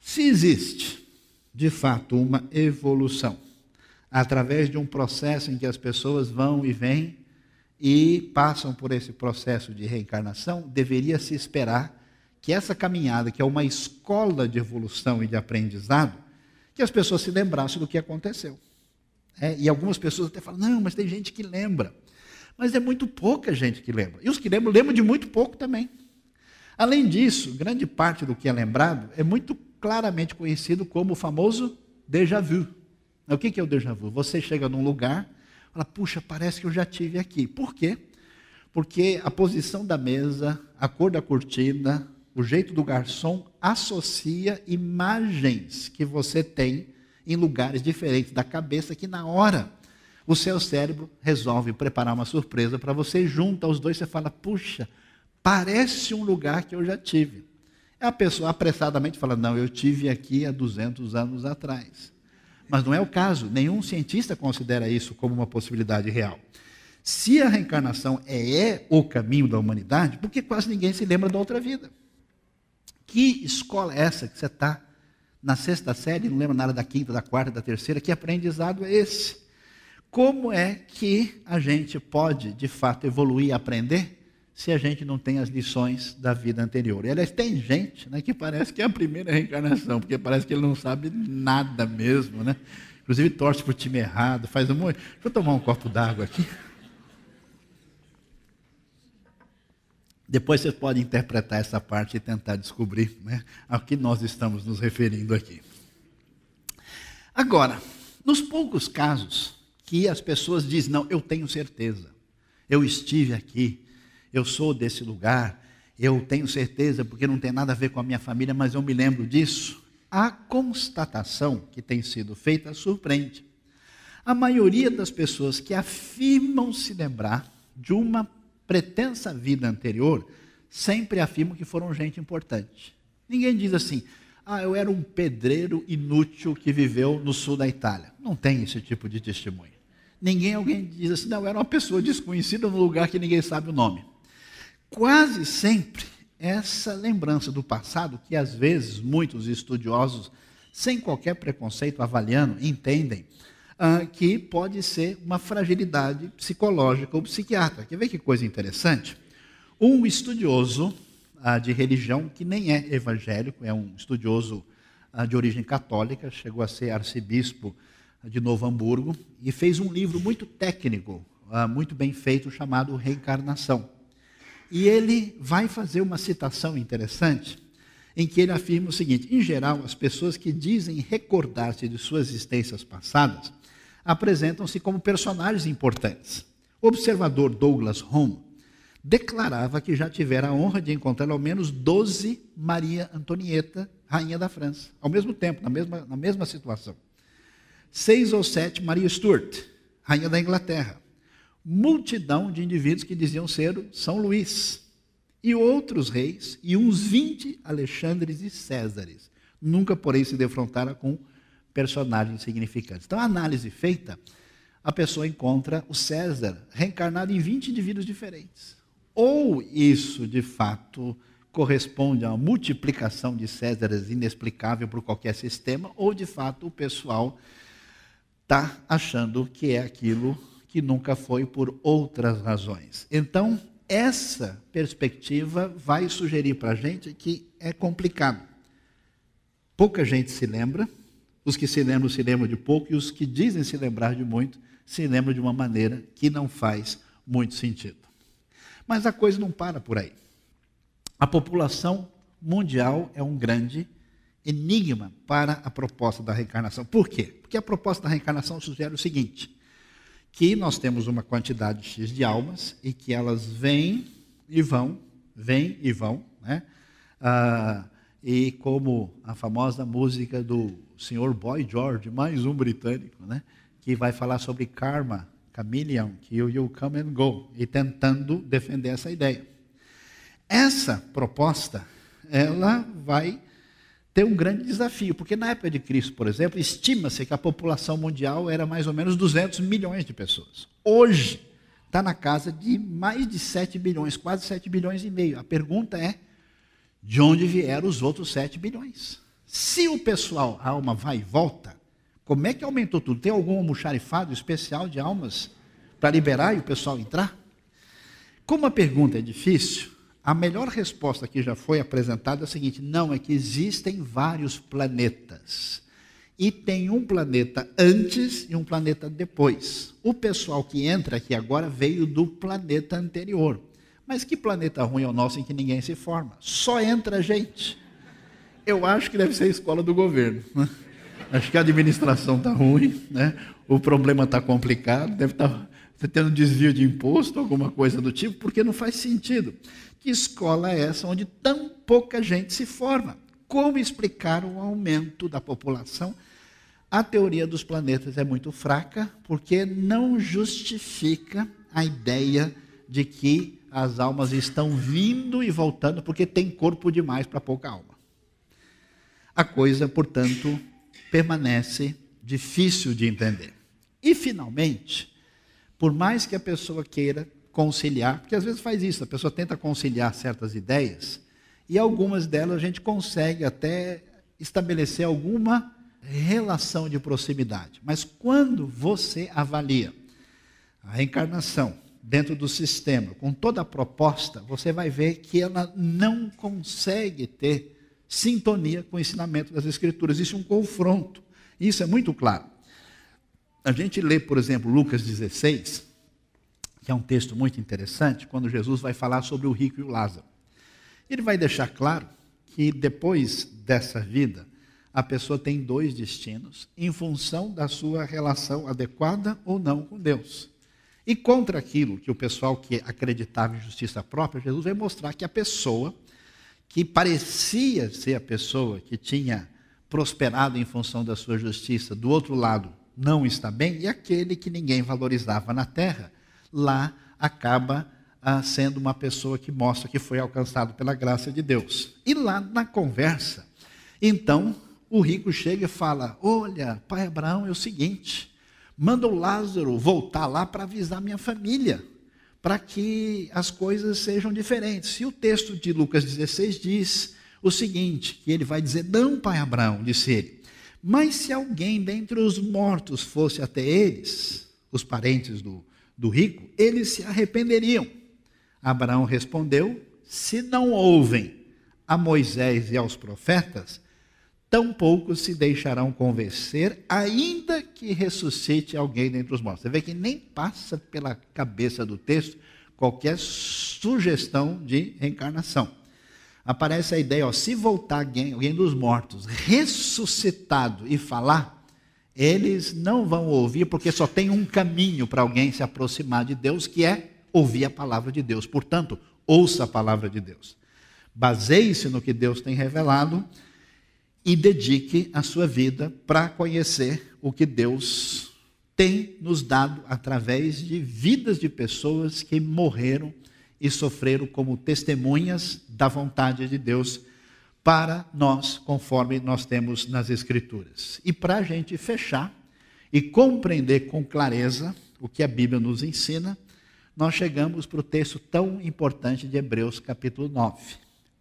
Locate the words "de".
1.54-1.70, 4.68-4.76, 9.74-9.86, 14.46-14.58, 15.26-15.36, 24.92-25.00, 82.52-82.66, 127.76-127.92, 139.08-139.20, 161.58-161.72, 165.24-165.34, 168.24-168.40, 181.88-181.98, 190.80-190.92, 202.50-202.62, 220.26-220.42, 223.34-223.48, 226.12-226.26, 242.48-242.56, 244.16-244.24, 245.32-245.40, 262.10-262.22, 285.70-285.78, 290.04-290.12, 292.50-292.78, 293.28-293.38, 297.02-297.20, 304.88-305.00, 336.72-336.82, 352.88-353.04, 362.94-363.06, 376.88-376.98, 431.32-431.42, 445.54-445.72, 474.64-474.94, 486.24-486.34, 488.10-488.22, 490.10-490.20, 500.58-500.78, 501.38-501.48, 506.48-506.56, 519.28-519.36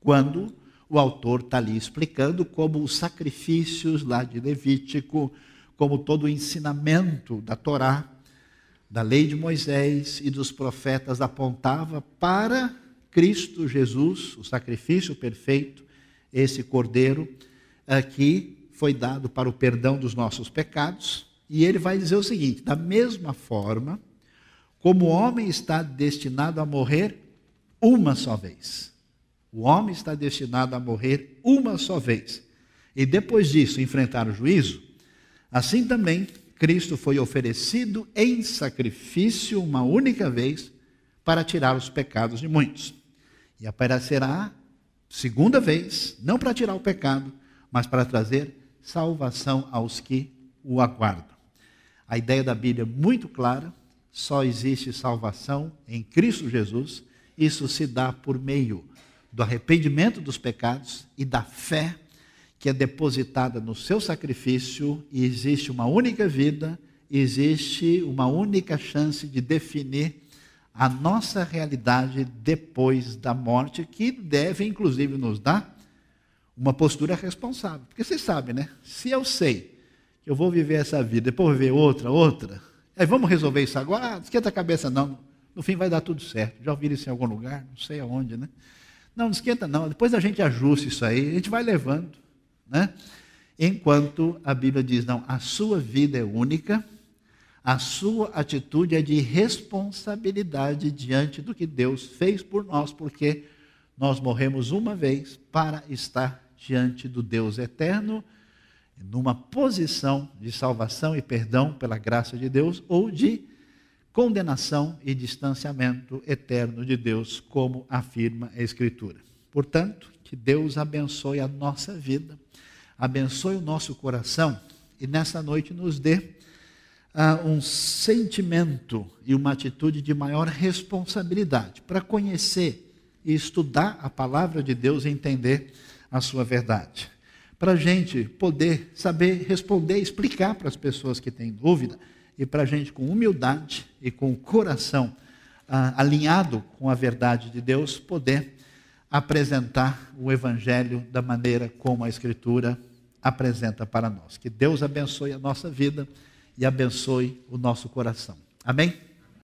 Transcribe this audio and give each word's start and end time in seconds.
quando 0.02 0.52
o 0.90 0.98
autor 0.98 1.42
está 1.42 1.58
ali 1.58 1.78
explicando 1.78 2.44
como 2.44 2.82
os 2.82 2.98
sacrifícios 2.98 4.02
lá 4.02 4.24
de 4.24 4.40
Levítico, 4.40 5.32
como 5.78 6.00
todo 6.00 6.24
o 6.24 6.28
ensinamento 6.28 7.42
da 7.42 7.56
Torá, 7.56 8.12
da 8.90 9.04
lei 9.04 9.28
de 9.28 9.36
Moisés 9.36 10.20
e 10.20 10.32
dos 10.32 10.52
profetas 10.52 11.22
apontava 11.22 12.02
para 12.02 12.76
Cristo 13.12 13.68
Jesus, 13.68 14.36
o 14.36 14.44
sacrifício 14.44 15.14
perfeito, 15.14 15.88
esse 16.32 16.64
cordeiro 16.64 17.28
aqui 17.88 18.68
foi 18.72 18.94
dado 18.94 19.30
para 19.30 19.50
o 19.50 19.54
perdão 19.54 19.98
dos 19.98 20.16
nossos 20.16 20.50
pecados, 20.50 21.26
e 21.50 21.66
ele 21.66 21.80
vai 21.80 21.98
dizer 21.98 22.16
o 22.16 22.24
seguinte: 22.24 22.62
da 22.62 22.76
mesma 22.76 23.34
forma, 23.34 24.00
como 24.80 25.06
o 25.06 25.10
homem 25.10 25.50
está 25.50 25.84
destinado 25.84 26.62
a 26.62 26.66
morrer 26.66 27.18
uma 27.82 28.16
só 28.16 28.36
vez. 28.38 28.94
O 29.52 29.62
homem 29.62 29.94
está 29.94 30.14
destinado 30.14 30.76
a 30.76 30.80
morrer 30.80 31.40
uma 31.44 31.78
só 31.78 32.00
vez. 32.00 32.44
E 32.96 33.06
depois 33.06 33.50
disso 33.50 33.82
enfrentar 33.82 34.28
o 34.28 34.34
juízo. 34.34 34.82
Assim 35.52 35.88
também, 35.88 36.28
Cristo 36.56 36.96
foi 36.98 37.18
oferecido 37.18 38.08
em 38.16 38.44
sacrifício 38.44 39.64
uma 39.64 39.82
única 39.82 40.30
vez 40.30 40.72
para 41.24 41.44
tirar 41.44 41.76
os 41.76 41.90
pecados 41.90 42.40
de 42.40 42.48
muitos. 42.48 42.94
E 43.60 43.66
aparecerá 43.66 44.54
segunda 45.10 45.60
vez, 45.60 46.16
não 46.22 46.38
para 46.38 46.54
tirar 46.54 46.76
o 46.76 46.80
pecado, 46.80 47.34
mas 47.72 47.88
para 47.88 48.06
trazer 48.06 48.56
salvação 48.82 49.68
aos 49.72 50.00
que 50.00 50.32
o 50.64 50.80
aguardam. 50.80 51.38
A 52.08 52.18
ideia 52.18 52.44
da 52.44 52.56
Bíblia 52.56 52.84
é 52.84 52.86
muito 52.86 53.28
clara: 53.28 53.74
só 54.12 54.44
existe 54.44 54.94
salvação 54.94 55.72
em 55.88 56.04
Cristo 56.04 56.50
Jesus. 56.50 57.04
Isso 57.38 57.68
se 57.68 57.88
dá 57.88 58.14
por 58.14 58.38
meio 58.40 58.84
do 59.32 59.44
arrependimento 59.44 60.20
dos 60.22 60.38
pecados 60.38 61.06
e 61.18 61.24
da 61.26 61.42
fé 61.42 61.96
que 62.60 62.68
é 62.68 62.74
depositada 62.74 63.62
no 63.62 63.74
seu 63.74 64.02
sacrifício, 64.02 65.02
e 65.12 65.24
existe 65.24 65.72
uma 65.72 65.86
única 65.86 66.28
vida, 66.28 66.78
existe 67.10 68.04
uma 68.04 68.28
única 68.28 68.78
chance 68.78 69.26
de 69.26 69.40
definir 69.40 70.24
a 70.74 70.88
nossa 70.88 71.44
realidade 71.44 72.24
depois 72.24 73.16
da 73.16 73.34
morte, 73.34 73.86
que 73.86 74.12
deve 74.12 74.66
inclusive 74.66 75.18
nos 75.18 75.40
dar 75.40 75.78
uma 76.56 76.74
postura 76.74 77.16
responsável. 77.16 77.82
Porque 77.88 78.04
vocês 78.04 78.22
sabem, 78.22 78.54
né? 78.54 78.70
Se 78.84 79.10
eu 79.10 79.24
sei 79.24 79.80
que 80.24 80.30
eu 80.30 80.36
vou 80.36 80.52
viver 80.52 80.76
essa 80.76 81.02
vida, 81.02 81.32
depois 81.32 81.58
viver 81.58 81.72
outra, 81.72 82.12
outra, 82.12 82.62
aí 82.96 83.06
vamos 83.06 83.30
resolver 83.30 83.64
isso 83.64 83.80
agora? 83.80 84.16
Ah, 84.16 84.20
esquenta 84.20 84.50
a 84.50 84.52
cabeça, 84.52 84.90
não. 84.90 85.18
No 85.56 85.64
fim 85.64 85.76
vai 85.76 85.90
dar 85.90 86.02
tudo 86.02 86.22
certo. 86.22 86.64
Já 86.64 86.72
ouviram 86.72 86.96
isso 86.96 87.08
em 87.08 87.12
algum 87.12 87.26
lugar? 87.26 87.66
Não 87.70 87.78
sei 87.78 88.00
aonde, 88.00 88.38
né? 88.38 88.50
Não, 89.16 89.26
não 89.26 89.32
esquenta 89.32 89.68
não. 89.68 89.90
Depois 89.90 90.14
a 90.14 90.20
gente 90.20 90.42
ajusta 90.42 90.88
isso 90.88 91.04
aí, 91.04 91.30
a 91.30 91.34
gente 91.34 91.50
vai 91.50 91.64
levando. 91.64 92.12
Né? 92.70 92.94
Enquanto 93.58 94.40
a 94.44 94.54
Bíblia 94.54 94.84
diz, 94.84 95.06
não, 95.06 95.24
a 95.28 95.40
sua 95.40 95.80
vida 95.80 96.18
é 96.18 96.24
única, 96.24 96.86
a 97.64 97.78
sua 97.78 98.28
atitude 98.30 98.96
é 98.96 99.02
de 99.02 99.20
responsabilidade 99.20 100.92
diante 100.92 101.42
do 101.42 101.54
que 101.54 101.68
Deus 101.68 102.06
fez 102.06 102.42
por 102.42 102.64
nós, 102.64 102.94
porque 102.94 103.46
nós 103.98 104.20
morremos 104.20 104.72
uma 104.72 104.96
vez 104.96 105.38
para 105.52 105.84
estar 105.90 106.44
diante 106.58 107.08
do 107.08 107.22
Deus 107.22 107.58
eterno, 107.58 108.24
numa 108.98 109.34
posição 109.34 110.30
de 110.40 110.52
salvação 110.52 111.16
e 111.16 111.22
perdão 111.22 111.74
pela 111.74 111.98
graça 111.98 112.38
de 112.38 112.50
Deus, 112.50 112.84
ou 112.88 113.10
de 113.10 113.44
condenação 114.12 114.98
e 115.04 115.14
distanciamento 115.14 116.22
eterno 116.28 116.86
de 116.86 116.98
Deus, 116.98 117.40
como 117.40 117.86
afirma 117.90 118.52
a 118.56 118.62
Escritura. 118.62 119.18
Portanto, 119.52 120.12
que 120.24 120.36
Deus 120.36 120.78
abençoe 120.78 121.40
a 121.40 121.48
nossa 121.48 121.94
vida, 121.94 122.38
abençoe 122.98 123.56
o 123.56 123.62
nosso 123.62 123.96
coração 123.96 124.60
e 125.00 125.08
nessa 125.08 125.42
noite 125.42 125.74
nos 125.74 126.00
dê 126.00 126.36
um 127.46 127.60
sentimento 127.60 129.06
e 129.26 129.36
uma 129.36 129.52
atitude 129.52 130.02
de 130.02 130.14
maior 130.14 130.48
responsabilidade 130.48 131.82
para 131.82 132.00
conhecer 132.00 132.94
e 133.26 133.34
estudar 133.34 134.00
a 134.02 134.10
palavra 134.10 134.64
de 134.64 134.74
Deus 134.74 135.04
e 135.04 135.10
entender 135.10 135.74
a 136.10 136.22
sua 136.22 136.46
verdade. 136.46 137.12
Para 137.58 137.74
a 137.74 137.76
gente 137.76 138.24
poder 138.24 138.92
saber 138.96 139.46
responder, 139.48 139.98
explicar 139.98 140.56
para 140.56 140.70
as 140.70 140.78
pessoas 140.78 141.20
que 141.20 141.30
têm 141.30 141.52
dúvida 141.52 142.00
e 142.38 142.46
para 142.46 142.64
a 142.64 142.66
gente, 142.66 142.94
com 142.94 143.06
humildade 143.10 143.86
e 144.02 144.10
com 144.10 144.32
o 144.32 144.38
coração 144.38 145.14
ah, 145.68 145.94
alinhado 145.98 146.64
com 146.80 146.90
a 146.90 146.96
verdade 146.96 147.50
de 147.50 147.60
Deus, 147.60 148.00
poder 148.00 148.56
apresentar 149.12 150.14
o 150.18 150.32
Evangelho 150.32 151.06
da 151.12 151.22
maneira 151.22 151.68
como 151.80 152.06
a 152.06 152.10
Escritura 152.10 152.80
apresenta 153.22 153.86
para 153.86 154.10
nós. 154.10 154.38
Que 154.38 154.50
Deus 154.50 154.82
abençoe 154.82 155.34
a 155.34 155.38
nossa 155.38 155.70
vida 155.70 156.08
e 156.60 156.66
abençoe 156.66 157.42
o 157.50 157.58
nosso 157.58 157.88
coração. 157.88 158.36
Amém? 158.66 159.09